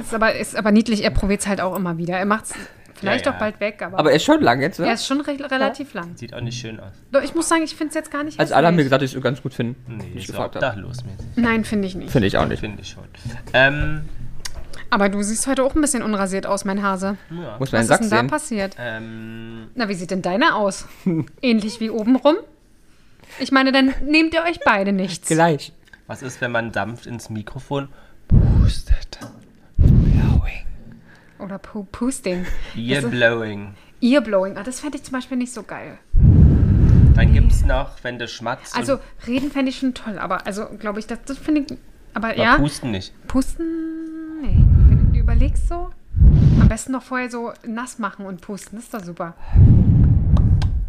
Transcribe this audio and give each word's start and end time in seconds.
Ist 0.00 0.14
aber, 0.14 0.34
ist 0.34 0.56
aber 0.56 0.70
niedlich, 0.72 1.04
er 1.04 1.10
probiert 1.10 1.40
es 1.40 1.46
halt 1.46 1.60
auch 1.60 1.74
immer 1.76 1.96
wieder. 1.98 2.16
Er 2.16 2.24
macht 2.26 2.44
es 2.46 2.54
vielleicht 2.94 3.26
Ja, 3.26 3.32
ja. 3.32 3.36
auch 3.36 3.40
bald 3.40 3.60
weg, 3.60 3.82
aber, 3.82 3.98
Aber 3.98 4.10
er 4.10 4.16
ist 4.16 4.24
schon 4.24 4.40
lang 4.42 4.60
jetzt, 4.60 4.78
er 4.78 4.86
ne? 4.86 4.92
ist 4.94 5.06
schon 5.06 5.20
re 5.20 5.36
relativ 5.50 5.92
lang. 5.94 6.16
Sieht 6.16 6.32
auch 6.34 6.40
nicht 6.40 6.58
schön 6.60 6.80
aus. 6.80 6.92
Doch, 7.12 7.22
ich 7.22 7.34
muss 7.34 7.48
sagen, 7.48 7.62
ich 7.62 7.74
finde 7.74 7.88
es 7.90 7.94
jetzt 7.94 8.10
gar 8.10 8.24
nicht 8.24 8.38
Also 8.40 8.54
alle 8.54 8.66
haben 8.68 8.76
mir 8.76 8.84
gesagt, 8.84 9.02
dass 9.02 9.10
ich 9.10 9.16
es 9.16 9.22
ganz 9.22 9.42
gut 9.42 9.52
finde. 9.54 9.74
Nee, 9.86 10.04
ich 10.14 10.22
ist 10.22 10.26
gefragt 10.28 10.56
habe. 10.56 10.66
obdachlos 10.66 11.04
mit. 11.04 11.14
Nein, 11.36 11.64
finde 11.64 11.86
ich 11.88 11.94
nicht. 11.94 12.10
Finde 12.10 12.26
ich 12.28 12.38
auch 12.38 12.46
nicht. 12.46 12.60
Finde 12.60 12.80
ich 12.82 12.88
schon. 12.88 13.04
Ähm, 13.52 14.02
Aber 14.90 15.08
du 15.08 15.22
siehst 15.22 15.46
heute 15.46 15.62
auch 15.64 15.74
ein 15.74 15.80
bisschen 15.80 16.02
unrasiert 16.02 16.46
aus, 16.46 16.64
mein 16.64 16.82
Hase. 16.82 17.16
ja. 17.30 17.56
Muss 17.58 17.72
man 17.72 17.80
Was 17.82 17.88
Sack 17.88 18.00
ist 18.00 18.10
denn 18.10 18.16
da 18.16 18.22
sehen. 18.22 18.30
passiert? 18.30 18.76
Ähm, 18.78 19.68
Na, 19.74 19.88
wie 19.88 19.94
sieht 19.94 20.10
denn 20.10 20.22
deiner 20.22 20.56
aus? 20.56 20.86
Ähnlich 21.42 21.80
wie 21.80 21.90
obenrum? 21.90 22.36
Ich 23.40 23.50
meine, 23.52 23.72
dann 23.72 23.92
nehmt 24.06 24.32
ihr 24.34 24.42
euch 24.42 24.60
beide 24.64 24.92
nichts. 24.92 25.28
Gleich. 25.28 25.72
was 26.06 26.22
ist, 26.22 26.40
wenn 26.40 26.52
man 26.52 26.72
sanft 26.72 27.06
ins 27.06 27.28
Mikrofon 27.30 27.88
pustet? 28.28 29.18
Oder 31.44 31.58
pu 31.58 31.84
Pusting. 31.84 32.46
Ear 32.76 32.96
Das 32.96 33.04
ist- 33.04 33.10
blowing. 33.10 33.74
Earblowing. 34.00 34.56
Ah, 34.56 34.62
das 34.62 34.80
fände 34.80 34.96
ich 34.98 35.04
zum 35.04 35.12
Beispiel 35.12 35.36
nicht 35.36 35.52
so 35.52 35.62
geil. 35.62 35.98
Dann 37.14 37.32
gibt 37.32 37.52
es 37.52 37.64
noch, 37.64 38.02
wenn 38.02 38.18
du 38.18 38.26
schmatzt. 38.26 38.76
Also, 38.76 38.98
reden 39.26 39.50
fände 39.50 39.70
ich 39.70 39.78
schon 39.78 39.94
toll, 39.94 40.18
aber 40.18 40.46
also, 40.46 40.66
glaube 40.78 40.98
ich, 40.98 41.06
das, 41.06 41.18
das 41.26 41.38
finde 41.38 41.60
ich. 41.62 41.78
Aber 42.12 42.28
aber 42.28 42.36
ja, 42.38 42.56
pusten 42.56 42.90
nicht. 42.90 43.12
pusten. 43.28 44.40
Nee. 44.42 44.56
Wenn 44.88 45.12
du 45.12 45.18
überlegst 45.20 45.68
so, 45.68 45.90
am 46.60 46.68
besten 46.68 46.92
noch 46.92 47.02
vorher 47.02 47.30
so 47.30 47.52
nass 47.66 47.98
machen 47.98 48.26
und 48.26 48.40
pusten. 48.40 48.76
Das 48.76 48.84
ist 48.86 48.94
doch 48.94 49.02
super. 49.04 49.34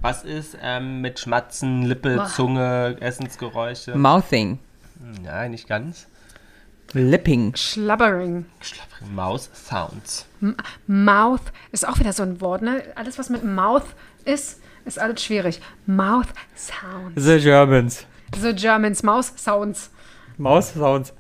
Was 0.02 0.24
ist 0.24 0.58
ähm, 0.62 1.02
mit 1.02 1.20
Schmatzen, 1.20 1.84
Lippe, 1.84 2.16
Boah. 2.16 2.26
Zunge, 2.28 2.98
Essensgeräusche? 3.00 3.96
Mouthing. 3.98 4.60
Nein, 5.24 5.52
nicht 5.52 5.68
ganz. 5.68 6.08
Lipping. 6.96 7.54
Schlubbering. 7.56 8.46
Schlapprig. 8.62 9.12
Maus 9.14 9.50
Sounds. 9.54 10.26
M 10.42 10.56
Mouth 10.88 11.42
ist 11.72 11.88
auch 11.88 12.00
wieder 12.00 12.14
so 12.14 12.24
ein 12.24 12.40
Wort, 12.42 12.62
ne? 12.62 12.84
Alles, 12.96 13.20
was 13.20 13.30
mit 13.30 13.44
Mouth 13.44 13.86
ist, 14.24 14.62
ist 14.86 14.98
alles 14.98 15.24
schwierig. 15.24 15.62
Mouth 15.86 16.28
Sounds. 16.56 17.14
The 17.16 17.40
Germans. 17.40 18.06
The 18.40 18.54
Germans, 18.54 19.04
Mouse 19.04 19.34
Sounds. 19.36 19.90
Mouse 20.38 20.74
Sounds. 20.74 21.14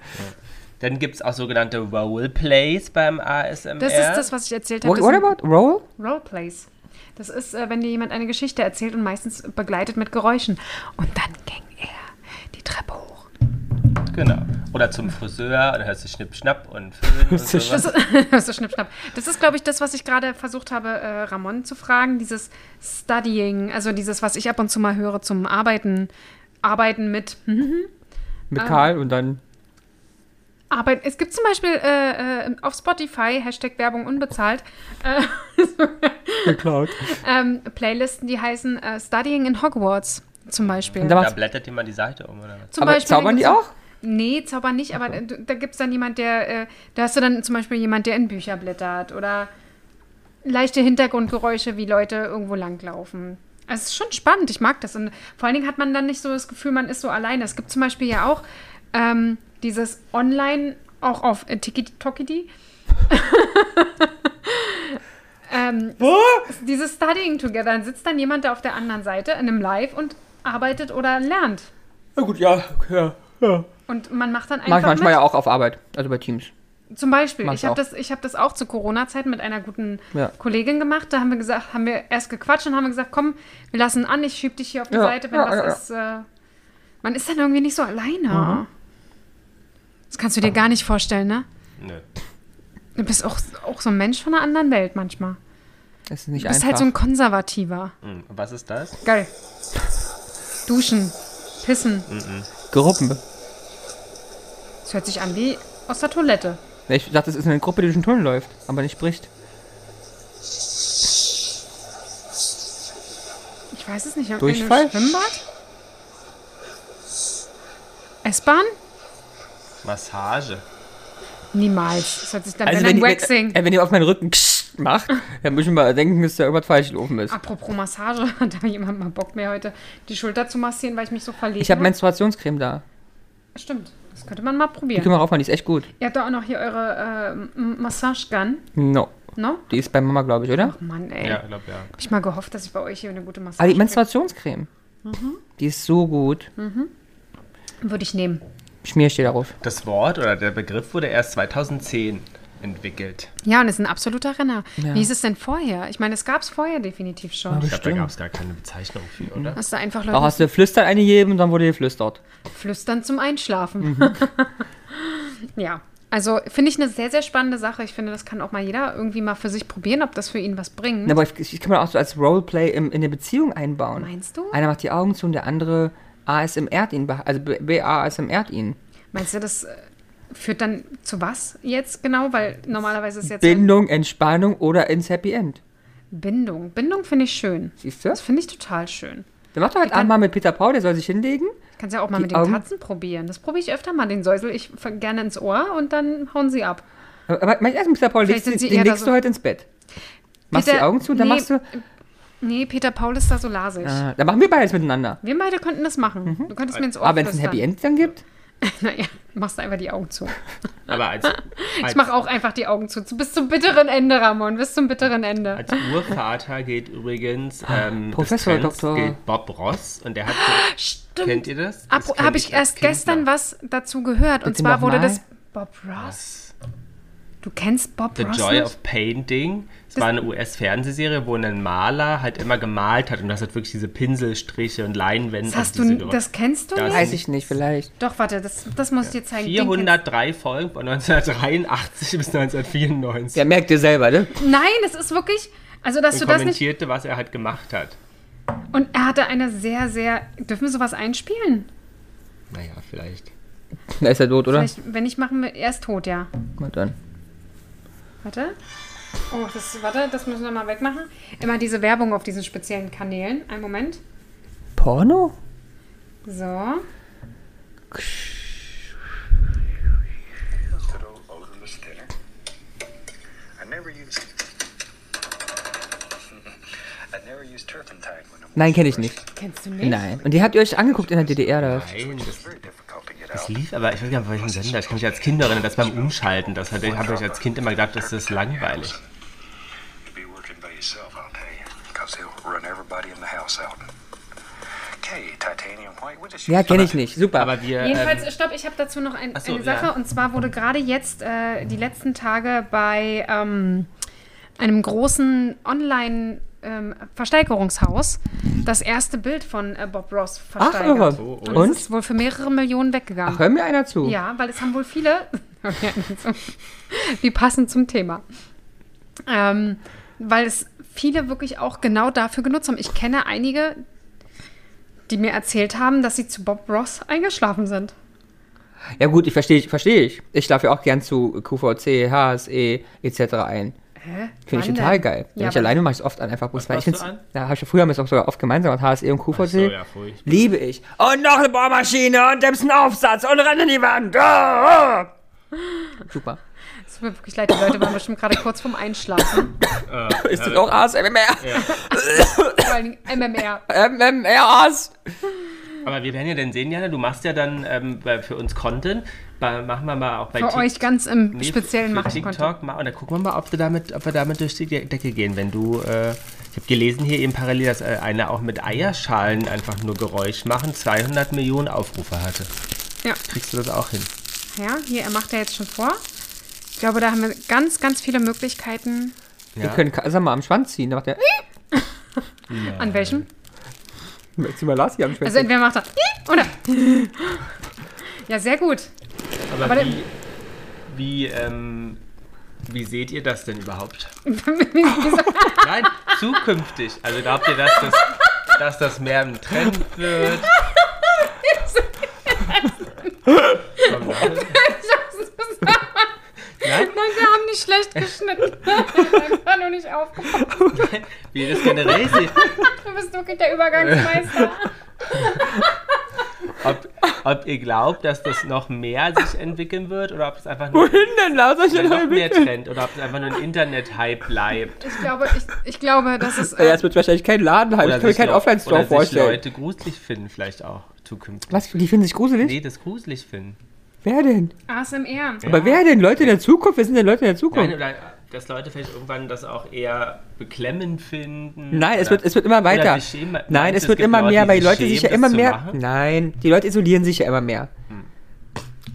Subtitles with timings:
[0.80, 3.76] Dann gibt es auch sogenannte Roleplays beim ASMR.
[3.76, 4.98] Das ist das, was ich erzählt habe.
[4.98, 5.82] What, what about Roll?
[6.00, 6.68] Roleplays.
[7.16, 10.60] Das ist, äh, wenn dir jemand eine Geschichte erzählt und meistens begleitet mit Geräuschen.
[10.98, 13.25] Und dann ging er die Treppe hoch.
[14.16, 14.38] Genau.
[14.74, 17.91] Oder zum Friseur, oder hörst du Schnipp, Schnapp und Föhn und sowas.
[18.32, 18.89] Das ist so schnipp, schnapp.
[19.13, 22.18] Das ist, glaube ich, das, was ich gerade versucht habe, äh, Ramon zu fragen.
[22.18, 22.49] Dieses
[22.82, 26.07] Studying, also dieses, was ich ab und zu mal höre zum Arbeiten.
[26.61, 27.38] Arbeiten mit.
[27.45, 27.74] Mhm.
[28.51, 28.63] Mit.
[28.63, 29.39] Karl und dann.
[30.70, 31.01] Arbeit.
[31.03, 34.63] Es gibt zum Beispiel äh, äh, auf Spotify, Hashtag Werbung unbezahlt,
[35.03, 35.22] äh,
[37.28, 41.01] ähm, Playlisten, die heißen äh, Studying in Hogwarts zum Beispiel.
[41.01, 42.72] Und da blättert jemand die Seite um, oder was?
[42.72, 43.72] Zum aber Beispiel zaubern die auch?
[44.06, 47.22] Nee, zaubern nicht, aber äh, da gibt es dann jemand, der, äh, da hast du
[47.22, 49.47] dann zum Beispiel jemand, der in Bücher blättert oder
[50.43, 53.38] leichte Hintergrundgeräusche, wie Leute irgendwo langlaufen.
[53.68, 54.95] Also es ist schon spannend, ich mag das.
[54.95, 57.43] Und vor allen Dingen hat man dann nicht so das Gefühl, man ist so alleine.
[57.43, 58.43] Es gibt zum Beispiel ja auch
[58.93, 62.49] ähm, dieses Online, auch auf äh, Tiki-Tokidi.
[65.51, 65.95] ähm,
[66.62, 67.64] dieses Studying Together.
[67.64, 71.20] Dann sitzt dann jemand da auf der anderen Seite in einem Live und arbeitet oder
[71.20, 71.64] lernt.
[72.16, 72.64] Na gut, ja.
[72.89, 73.66] ja, ja.
[73.88, 75.20] Und man macht dann einfach Mach ich manchmal mit.
[75.20, 75.78] ja auch auf Arbeit.
[75.96, 76.46] Also bei Teams.
[76.96, 80.00] Zum Beispiel, Mach ich habe das, ich hab das auch zu Corona-Zeiten mit einer guten
[80.14, 80.32] Ja.
[80.38, 81.08] Kollegin gemacht.
[81.12, 83.34] Da haben wir gesagt, haben wir erst gequatscht und haben wir gesagt, komm,
[83.72, 85.64] wir lassen an, ich schieb dich hier auf die Ja, Seite, wenn ja, was ja,
[85.66, 85.72] ja.
[85.72, 85.90] ist.
[86.22, 86.24] Äh,
[87.02, 88.28] man ist dann irgendwie nicht so alleine.
[88.30, 88.68] Mhm.
[90.10, 91.44] Das kannst du dir gar nicht vorstellen, ne?
[91.82, 91.94] Nö.
[92.96, 95.36] Du bist auch, auch so ein Mensch von einer anderen Welt manchmal.
[96.08, 96.68] Das ist nicht Du bist einfach.
[96.68, 97.92] halt so ein Konservativer.
[98.02, 99.04] Hm, Was ist das?
[99.04, 99.28] Geil.
[100.68, 101.12] Duschen,
[101.66, 102.04] pissen.
[102.72, 103.18] Gruppen.
[104.86, 105.58] Das hört sich an wie
[105.88, 106.58] aus der Toilette.
[106.88, 109.28] Ich dachte, das ist eine Gruppe, die durch den Tunnel läuft, aber nicht spricht.
[113.78, 114.32] Ich weiß es nicht.
[114.42, 114.90] Durchfall?
[114.90, 115.42] Schwimmbad?
[118.24, 118.64] S-Bahn?
[119.84, 120.58] Massage.
[121.54, 122.22] Niemals.
[122.22, 123.48] Das hört sich dann Also wenn wenn, ein ihr- Waxing.
[123.54, 124.32] wenn, äh, wenn ihr auf meinen Rücken
[124.78, 125.10] macht,
[125.44, 127.32] dann muss ich mal denken, dass da irgendwas falsch gelaufen ist.
[127.32, 129.72] Apropos Massage, hat da jemand mal Bock mir heute
[130.10, 132.82] die Schulter zu massieren, weil ich mich so verlegen Ich habe Menstruationscreme da.
[133.56, 133.92] Stimmt.
[134.16, 135.03] Das könnte man mal Die probieren.
[135.03, 135.84] können wir raufmachen, die ist echt gut.
[135.99, 139.09] Ihr habt da auch noch hier eure äh, Massage-Gun, No.
[139.36, 139.57] no?
[139.72, 140.74] Die ist bei Mama, glaube ich, oder?
[140.76, 141.28] Ach Mann, ey.
[141.30, 141.74] Ja, ich glaube ja.
[141.91, 144.68] Hab ich mal gehofft, dass ich bei euch hier eine gute Aber Massage die Menstruationscreme,
[145.59, 146.49] die ist so gut.
[146.55, 146.72] krieg.
[147.91, 148.41] Würde ich nehmen.
[148.86, 149.53] Schmier ich dir darauf.
[149.63, 152.22] Das Wort oder der Begriff wurde erst 2010
[152.62, 153.30] entwickelt.
[153.43, 154.64] Ja, und ist ein absoluter Renner.
[154.78, 154.95] Ja.
[154.95, 155.89] Wie ist es denn vorher?
[155.89, 157.60] Ich meine, es gab es vorher definitiv schon.
[157.62, 159.56] Ich glaube, da gab es gar keine Bezeichnung für, oder?
[159.56, 162.22] Hast du einfach Auch Leute hast du Flüstern eingegeben und dann wurde geflüstert.
[162.56, 163.97] flüstern zum Einschlafen.
[163.97, 164.14] Mhm.
[165.56, 167.84] ja, also finde ich eine sehr, sehr spannende Sache.
[167.84, 170.39] Ich finde, das kann auch mal jeder irgendwie mal für sich probieren, ob das für
[170.39, 171.08] ihn was bringt.
[171.08, 174.03] Na, aber ich, ich kann man auch so als Roleplay im, in eine Beziehung einbauen.
[174.03, 174.49] Meinst du?
[174.51, 175.91] Einer macht die Augen zu und der andere
[176.26, 178.76] ASMRt ihn, also BASMRt ihn.
[179.12, 179.76] Meinst du, das äh,
[180.36, 182.32] führt dann zu was jetzt genau?
[182.32, 185.62] Weil normalerweise ist jetzt Bindung, Entspannung oder ins Happy End.
[186.12, 186.70] Bindung.
[186.72, 187.72] Bindung finde ich schön.
[187.78, 188.10] Siehst du?
[188.10, 189.26] Das finde ich total schön.
[189.54, 191.94] Dann macht doch halt kann- Abend mal mit Peter Paul, der soll sich hinlegen Kannst
[191.94, 193.28] ja auch mal Die mit den Augen- Katzen probieren.
[193.28, 194.08] Das probiere ich öfter mal.
[194.08, 194.70] Den säusel ich
[195.00, 196.84] gerne ins Ohr und dann hauen sie ab.
[197.28, 198.08] Aber, aber mein erst, Mr.
[198.10, 199.66] Paul, Vielleicht legst, sind den sie eher legst da du so- heute ins Bett.
[200.52, 201.60] Machst die Peter- Augen zu, dann nee, machst du.
[202.42, 203.88] Nee, Peter Paul ist da so lasig.
[203.88, 205.18] Ah, dann machen wir beides miteinander.
[205.22, 206.46] Wir beide könnten das machen.
[206.48, 207.40] Du könntest mir ins Ohr Aber wenn es ein.
[207.40, 208.24] Happy End dann gibt?
[208.82, 210.28] Naja, machst du einfach die Augen zu.
[210.88, 211.36] Aber als, als,
[211.88, 213.03] Ich mache auch einfach die Augen zu.
[213.16, 214.58] Bis zum bitteren Ende, Ramon.
[214.58, 215.56] Bis zum bitteren Ende.
[215.56, 218.95] als Urvater geht übrigens ähm, Professor Doktor.
[218.95, 220.36] gilt Bob Ross und der hat.
[220.78, 221.28] Stimmt.
[221.28, 221.88] Kennt ihr das?
[221.88, 223.34] das Habe ich erst Kind gestern noch.
[223.34, 224.43] was dazu gehört.
[224.43, 225.22] Und Bitte zwar wurde das
[225.53, 226.45] Bob Ross.
[227.46, 228.64] Du kennst Bob The Ross Joy nicht?
[228.66, 229.70] of Painting.
[229.88, 233.72] Es war eine US-Fernsehserie, wo ein Maler halt immer gemalt hat und das hat wirklich
[233.72, 235.52] diese Pinselstriche und Leinwände.
[235.52, 236.93] Das, hast und diese du, das kennst du Das- nicht?
[236.96, 237.91] Weiß ich nicht, vielleicht.
[238.02, 239.46] Doch, warte, das, das muss ich dir zeigen.
[239.46, 243.36] Den kennst- 403 Folgen von 1983 bis 1994.
[243.38, 244.26] Ja, merkt ihr selber, ne?
[244.43, 245.48] Nein, es ist wirklich.
[245.84, 246.41] Also, dass und du das nicht.
[246.46, 247.89] kommentierte, was er halt gemacht hat.
[248.72, 250.24] Und er hatte eine sehr, sehr.
[250.39, 251.66] Dürfen wir sowas einspielen?
[252.56, 253.32] Naja, vielleicht.
[254.02, 254.68] Da ist er tot, oder?
[254.68, 255.54] Vielleicht, wenn nicht, machen wir.
[255.54, 256.26] Er ist tot, ja.
[256.60, 256.93] Na dann.
[258.26, 258.56] Warte.
[259.32, 261.04] Oh, das, warte, das müssen wir mal wegmachen.
[261.40, 263.48] Immer diese Werbung auf diesen speziellen Kanälen.
[263.48, 264.00] Einen Moment.
[264.76, 265.32] Porno?
[266.26, 266.74] So.
[278.56, 279.36] Nein, kenne ich nicht.
[279.36, 279.88] Kennst du nicht?
[279.88, 280.20] Nein.
[280.24, 281.84] Und die habt ihr euch angeguckt in der DDR, oder?
[281.94, 282.44] Nein, das,
[283.36, 284.80] das lief, aber ich weiß gar nicht, welchen Sender.
[284.80, 287.58] Ich kann mich als Kind erinnern, das beim Umschalten, das hatte, habe ich als Kind
[287.58, 288.94] immer gedacht, das ist langweilig.
[296.48, 297.16] Ja, kenne ich nicht.
[297.16, 297.42] Super.
[297.42, 297.82] Aber wir.
[297.82, 299.86] Ähm, Jedenfalls, stopp, ich habe dazu noch ein, so, eine Sache.
[299.88, 299.92] ja.
[299.92, 303.86] Und zwar wurde gerade jetzt äh, die letzten Tage bei ähm,
[304.58, 308.20] einem großen Online- ähm, Versteigerungshaus
[308.66, 310.97] das erste Bild von äh, Bob Ross Ach, versteigert.
[310.97, 311.18] irre.
[311.22, 311.70] Oh, Und, Und?
[311.72, 313.34] es ist wohl für mehrere Millionen weggegangen.
[313.36, 314.07] Ach, hör mir einer zu.
[314.07, 315.28] Ja, weil es haben wohl viele,
[317.24, 318.22] die passen zum Thema,
[319.28, 319.78] ähm,
[320.20, 322.78] weil es viele wirklich auch genau dafür genutzt haben.
[322.78, 323.76] Ich kenne einige,
[325.11, 327.93] die mir erzählt haben, dass sie zu Bob Ross eingeschlafen sind.
[328.99, 330.22] Ja gut, ich verstehe, ich verstehe ich.
[330.32, 333.34] Ich schlafe ja auch gern zu QVC, HSE etc.
[333.34, 333.74] ein.
[334.06, 334.30] Hä?
[334.45, 335.01] Finde ich total denn?
[335.01, 335.26] geil.
[335.34, 337.20] Wenn Ja, ich alleine mache ich es oft an, einfach bloß, weil ich finde?
[337.34, 339.20] Da habe ich ja früher haben wir es auch sogar oft gemeinsam gemacht, HSE und
[339.20, 339.47] QVC.
[339.49, 339.86] so, ja.
[340.26, 340.82] Liebe ich.
[340.97, 344.16] Und noch eine Bohrmaschine und nimmst einen Aufsatz und renn in die Wand.
[344.16, 345.08] Ah, ah.
[346.12, 346.38] Super.
[346.88, 349.58] Es tut mir wirklich leid, die Leute waren bestimmt gerade kurz vorm Einschlafen.
[350.30, 351.10] Ist das auch ASMR?
[352.36, 353.62] Vor allen Dingen MMR.
[353.89, 354.91] MMRs.
[355.86, 359.03] Aber wir werden ja dann sehen, Jana, du machst ja dann ähm, für uns Content.
[359.40, 362.08] Bei, machen wir mal auch bei Für Tik- euch ganz im Nee, Speziellen für mache
[362.08, 364.56] ich TikTok mal und dann gucken wir mal, ob wir damit, ob wir damit durch
[364.56, 365.36] die De- Decke gehen.
[365.36, 369.48] Wenn du, äh, ich habe gelesen hier eben parallel, dass äh, einer auch mit Eierschalen
[369.50, 372.46] einfach nur Geräusch machen, 200 Millionen Aufrufe hatte.
[373.04, 373.14] Ja.
[373.28, 374.02] Kriegst du das auch hin?
[374.58, 375.92] ja, hier, er macht ja jetzt schon vor.
[376.72, 379.14] Ich glaube, da haben wir ganz, ganz viele Möglichkeiten.
[379.54, 380.90] Wir können Kaiser mal am Schwanz ziehen.
[380.90, 381.18] Da macht der.
[382.80, 383.26] An welchem?
[384.58, 385.28] Zieh mal Lars hier am Schwanz.
[385.28, 385.84] Also entweder macht er
[386.32, 386.46] oder.
[388.28, 388.84] Ja, sehr gut.
[389.54, 390.04] Aber, Aber wie,
[390.96, 391.98] wie, ähm,
[392.72, 394.08] wie seht ihr das denn überhaupt?
[394.26, 395.88] Nein,
[396.20, 396.93] zukünftig.
[397.04, 397.93] Also glaubt ihr, dass das,
[398.60, 400.39] dass das mehr ein Trend wird?
[403.26, 404.39] Nein.
[406.68, 406.89] Nein?
[406.96, 408.58] Wir haben nicht schlecht geschnitten.
[408.66, 410.46] Einfach nur nicht aufgepasst.
[411.34, 412.32] Wie das generell seht.
[412.84, 414.52] Du bist wirklich der Übergangsmeister.
[416.64, 416.89] Ob,
[417.24, 420.84] ob ihr glaubt, dass das noch mehr sich entwickeln wird oder ob es einfach nur
[420.84, 421.58] Wohin denn, Lars?
[421.58, 424.86] Soll ich denn noch mehr Trend oder ob es einfach nur ein Internet-Hype bleibt.
[424.86, 426.53] Ich glaube, ich, ich glaube, das ist.
[426.60, 427.89] Ja, Äh, es wird wahrscheinlich kein Laden haben.
[427.89, 429.30] Ich kann mir sich keinen Offline-Store oder sich vorstellen.
[429.32, 431.51] Leute gruselig finden vielleicht auch zukünftig.
[431.51, 431.72] Was?
[431.72, 432.47] Die finden sich gruselig?
[432.47, 433.56] Nee, das gruselig finden.
[434.03, 434.51] Wer denn?
[434.68, 435.38] ASMR.
[435.45, 435.99] Aber wer denn?
[435.99, 436.78] Leute in der Zukunft?
[436.78, 437.70] Wer sind denn Leute in der Zukunft?
[437.70, 437.93] Nein, oder
[438.32, 441.78] dass Leute vielleicht irgendwann das auch eher beklemmend finden.
[441.78, 443.00] Nein, es wird, es wird immer weiter.
[443.00, 443.42] schämen.
[443.50, 445.72] Nein, es du, wird immer Leute, mehr, weil die Leute sich ja immer mehr.
[445.72, 445.80] Hm.
[445.80, 447.70] Nein, die Leute isolieren sich ja immer mehr.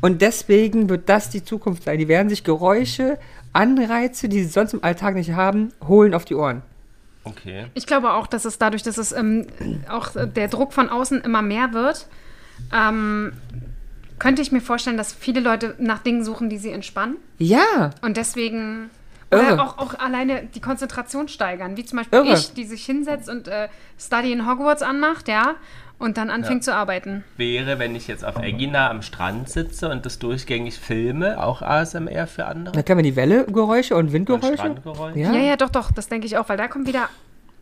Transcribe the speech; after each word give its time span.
Und 0.01 0.23
deswegen 0.23 0.89
wird 0.89 1.09
das 1.09 1.31
die 1.31 1.45
Zukunft 1.45 1.85
sein. 1.85 1.99
Die 1.99 2.09
werden 2.09 2.29
sich 2.29 2.43
Geräusche, 2.45 3.19
Anreize, 3.53 4.29
die 4.29 4.43
sie 4.43 4.49
sonst 4.49 4.73
im 4.73 4.83
Alltag 4.83 5.15
nicht 5.15 5.33
haben, 5.33 5.73
holen 5.87 6.15
auf 6.15 6.25
die 6.25 6.35
Ohren. 6.35 6.63
Okay. 7.25 7.67
Ich 7.75 7.87
glaube 7.87 8.13
auch, 8.15 8.27
dass 8.27 8.47
es 8.47 8.57
dadurch, 8.57 8.83
dass 8.83 8.97
es 8.97 9.13
ähm, 9.13 9.47
auch 9.91 10.13
der 10.15 10.49
Druck 10.49 10.73
von 10.73 10.89
außen 10.89 11.21
immer 11.21 11.43
mehr 11.43 11.75
wird, 11.75 12.07
ähm, 12.75 13.33
könnte 14.19 14.41
ich 14.41 14.53
mir 14.53 14.61
vorstellen, 14.61 14.97
dass 14.97 15.13
viele 15.13 15.41
Leute 15.41 15.75
nach 15.79 15.99
Dingen 15.99 16.25
suchen, 16.25 16.49
die 16.49 16.59
sie 16.59 16.71
entspannen. 16.71 17.17
Ja, 17.39 17.91
Und 18.03 18.17
deswegen. 18.17 18.91
Irre. 19.31 19.55
Oder 19.55 19.63
auch, 19.63 19.79
auch 19.79 19.99
alleine 19.99 20.45
die 20.45 20.61
Konzentration 20.61 21.29
steigern. 21.29 21.77
Wie 21.77 21.85
zum 21.85 21.99
Beispiel 21.99 22.19
Irre. 22.19 22.35
ich, 22.35 22.53
die 22.55 22.65
sich 22.65 22.85
hinsetzt 22.85 23.29
und 23.29 23.49
äh, 23.49 23.69
Study 23.99 24.33
in 24.33 24.49
Hogwarts 24.51 24.83
anmacht, 24.83 25.29
ja, 25.29 25.55
und 25.99 26.17
dann 26.17 26.31
anfängt 26.31 26.65
zu 26.65 26.75
arbeiten. 26.75 27.25
Wäre, 27.37 27.79
wenn 27.79 27.95
ich 27.95 28.09
jetzt 28.09 28.25
auf 28.25 28.39
Egina 28.43 28.91
am 28.91 29.03
Strand 29.03 29.51
sitze 29.51 29.91
und 29.91 30.07
das 30.07 30.19
durchgängig 30.19 30.79
filme, 30.81 31.43
auch 31.43 31.61
ASMR 31.63 32.27
für 32.27 32.47
andere? 32.47 32.75
dann 32.75 32.85
können 32.85 32.99
wir 32.99 33.03
die 33.03 33.17
Welle-Geräusche 33.17 33.95
und 33.95 34.07
Und 34.07 34.13
Windgeräusche. 34.13 34.55
Strandgeräusche? 34.55 35.19
Ja. 35.19 35.33
Ja, 35.33 35.41
ja, 35.41 35.57
doch, 35.57 35.69
doch, 35.69 35.93
das 35.93 36.09
denke 36.09 36.27
ich 36.27 36.39
auch, 36.39 36.49
weil 36.49 36.57
da 36.57 36.69
kommt 36.69 36.87
wieder 36.89 37.09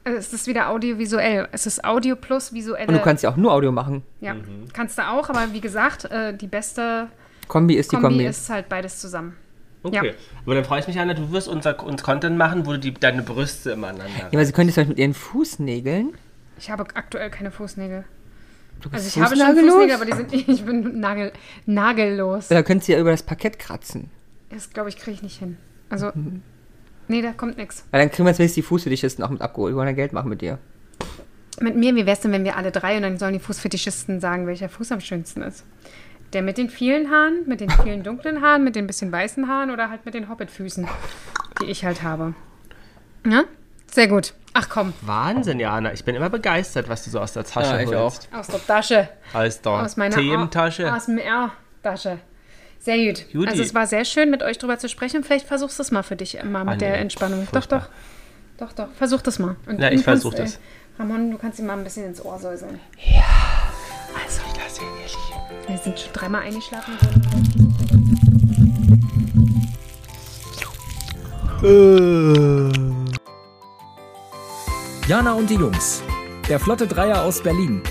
Also 0.05 0.19
es 0.19 0.33
ist 0.33 0.47
wieder 0.47 0.71
audiovisuell. 0.71 1.49
Es 1.53 1.67
ist 1.67 1.85
Audio 1.85 2.15
plus 2.15 2.53
visuelle. 2.53 2.87
Und 2.87 2.95
du 2.95 3.01
kannst 3.03 3.25
ja 3.25 3.31
auch 3.31 3.37
nur 3.37 3.53
Audio 3.53 3.73
machen. 3.73 4.03
ja, 4.21 4.37
kannst 4.73 4.97
du 4.99 5.03
auch, 5.03 5.29
aber 5.29 5.53
wie 5.53 5.61
gesagt, 5.61 6.05
äh, 6.07 6.33
die 6.35 6.47
beste 6.47 7.09
Kombi 7.49 7.75
ist 7.75 7.91
die 7.91 7.97
Kombi, 7.97 8.09
Kombi. 8.09 8.27
ist 8.27 8.49
halt 8.51 8.69
beides 8.69 9.01
zusammen. 9.01 9.37
Okay. 9.89 10.07
Ja. 10.09 10.13
Aber 10.45 10.55
dann 10.55 10.65
freue 10.65 10.81
ich 10.81 10.87
mich, 10.87 10.99
Anna, 10.99 11.15
du 11.15 11.31
wirst 11.33 11.49
unser, 11.49 11.83
uns 11.85 12.03
Content 12.03 12.37
machen, 12.37 12.67
wo 12.67 12.73
du 12.73 12.79
die, 12.79 12.95
deine 12.95 13.23
Brüste 13.23 13.73
immer 13.73 13.89
aneinander 13.89 14.19
Ja, 14.19 14.27
aber 14.33 14.45
sie 14.45 14.53
könnte 14.53 14.69
es 14.71 14.75
vielleicht 14.75 14.89
mit 14.91 14.99
ihren 14.99 15.15
Fußnägeln. 15.15 16.15
Ich 16.59 16.71
habe 16.71 16.85
aktuell 16.95 17.31
keine 17.31 17.51
Fußnägel. 17.51 18.05
Du 18.81 18.91
Also 18.93 19.09
ich 19.09 19.19
habe 19.19 19.37
schon? 19.37 19.47
Fußnägel, 19.57 19.95
aber 19.95 20.05
die 20.05 20.13
sind 20.13 20.33
ich 20.33 20.65
bin 20.65 21.01
nagel, 21.01 21.33
nagellos. 21.67 22.49
Da 22.49 22.63
könnt 22.63 22.89
ihr 22.89 22.97
ja 22.97 23.01
über 23.01 23.11
das 23.11 23.23
Parkett 23.23 23.59
kratzen. 23.59 24.11
Das 24.51 24.71
glaube 24.71 24.89
ich 24.89 24.97
kriege 24.97 25.13
ich 25.13 25.23
nicht 25.23 25.39
hin. 25.39 25.57
Also 25.91 26.11
Mhm. 26.15 26.43
nee, 27.09 27.23
da 27.23 27.33
kommt 27.33 27.57
nichts. 27.59 27.85
Weil 27.91 28.01
dann 28.01 28.11
kriegen 28.11 28.27
wir 28.27 28.35
zumindest 28.35 28.57
die 28.57 28.63
Fußfetischisten 28.63 29.25
auch 29.25 29.31
mit 29.31 29.41
abgeholt. 29.41 29.73
Wir 29.73 29.77
wollen 29.79 29.89
ja 29.89 29.95
Geld 29.95 30.13
machen 30.13 30.29
mit 30.29 30.41
dir. 30.41 30.59
Mit 31.61 31.75
mir, 31.77 31.95
wie 31.97 32.07
wär's 32.07 32.21
denn, 32.21 32.31
wenn 32.31 32.45
wir 32.45 32.57
alle 32.57 32.71
drei 32.71 32.97
und 32.97 33.03
dann 33.03 33.19
sollen 33.19 33.33
die 33.33 33.41
Fußfetischisten 33.41 34.21
sagen, 34.21 34.47
welcher 34.47 34.69
Fuß 34.69 34.93
am 34.93 35.01
schönsten 35.01 35.43
ist? 35.43 35.65
Der 36.33 36.43
mit 36.43 36.59
den 36.59 36.69
vielen 36.69 37.11
Haaren, 37.11 37.45
mit 37.47 37.61
den 37.61 37.71
vielen 37.71 38.03
dunklen 38.03 38.43
Haaren, 38.43 38.63
mit 38.65 38.77
den 38.77 38.87
bisschen 38.87 39.11
weißen 39.11 39.49
Haaren 39.49 39.71
oder 39.71 39.89
halt 39.91 40.05
mit 40.05 40.13
den 40.15 40.29
Hobbitfüßen, 40.29 40.87
die 41.63 41.67
ich 41.67 41.85
halt 41.85 42.03
habe. 42.03 42.35
Ja? 43.27 43.45
Sehr 43.91 44.09
gut. 44.09 44.35
Ach 44.53 44.69
komm, 44.69 44.93
Wahnsinn, 45.03 45.59
Jana. 45.61 45.93
Ich 45.93 46.05
bin 46.05 46.15
immer 46.15 46.29
begeistert, 46.31 46.89
was 46.89 47.05
du 47.05 47.11
so 47.11 47.21
aus 47.21 47.33
der 47.33 47.45
Tasche 47.45 47.71
Ja, 47.75 47.81
ich 47.81 47.89
holst. 47.95 48.29
aus 48.33 48.47
der 48.49 48.67
Tasche. 48.67 49.09
Aus 49.33 49.61
der 49.63 49.73
Aus 49.73 49.97
meiner 49.97 50.17
Thementasche. 50.17 50.93
Aus 50.95 51.07
dem 51.07 51.19
R-Tasche. 51.19 52.19
Sehr 52.81 52.97
gut. 53.07 53.25
Juti. 53.33 53.49
Also 53.51 53.63
es 53.63 53.75
war 53.75 53.87
sehr 53.87 54.05
schön, 54.05 54.31
mit 54.31 54.43
euch 54.43 54.59
drüber 54.59 54.79
zu 54.79 54.89
sprechen. 54.89 55.25
Vielleicht 55.25 55.47
versuchst 55.47 55.79
du 55.79 55.83
es 55.83 55.91
mal 55.91 56.03
für 56.03 56.17
dich, 56.17 56.43
mal 56.45 56.65
mit 56.65 56.75
Ah, 56.75 56.77
der 56.77 56.91
nee, 56.93 56.97
Entspannung. 56.99 57.47
furchtbar. 57.47 57.89
Doch, 58.59 58.73
doch. 58.73 58.75
Doch, 58.75 58.87
doch. 58.89 58.95
Versuch 58.97 59.23
das 59.23 59.39
mal. 59.39 59.57
Und 59.67 59.81
Ja, 59.81 59.89
du 59.91 59.97
ich 59.97 60.05
kannst, 60.05 60.23
versuch 60.23 60.35
das. 60.35 60.57
äh, 60.57 60.59
Ramon, 60.99 61.31
du 61.31 61.39
kannst 61.39 61.59
ihm 61.61 61.67
mal 61.67 61.77
ein 61.79 61.85
bisschen 61.85 62.07
ins 62.07 62.23
Ohr 62.25 62.39
säuseln. 62.39 62.81
Also, 64.15 64.41
ich 64.53 64.59
lasse 64.63 64.83
ihn 64.83 65.03
nicht. 65.03 65.17
Wir 65.69 65.77
sind 65.77 66.01
schon 66.01 66.13
dreimal 66.15 66.43
eingeschlafen. 66.43 66.95
Jana 75.07 75.33
und 75.35 75.51
die 75.51 75.57
Jungs. 75.57 76.03
Der 76.49 76.59
Flotte 76.59 76.87
Dreier 76.87 77.23
aus 77.23 77.43
Berlin. 77.43 77.83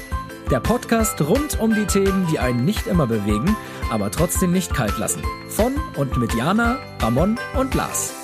Der 0.50 0.60
Podcast 0.60 1.22
rund 1.22 1.60
um 1.60 1.76
die 1.76 1.86
Themen, 1.86 2.26
die 2.32 2.40
einen 2.40 2.66
nicht 2.66 2.88
immer 2.88 3.06
bewegen, 3.06 3.56
aber 3.92 4.10
trotzdem 4.10 4.52
nicht 4.52 4.74
kalt 4.74 4.98
lassen. 4.98 5.22
Von 5.48 5.76
und 5.98 6.18
mit 6.18 6.34
Jana, 6.34 6.78
Ramon 7.00 7.38
und 7.56 7.76
Lars. 7.76 8.17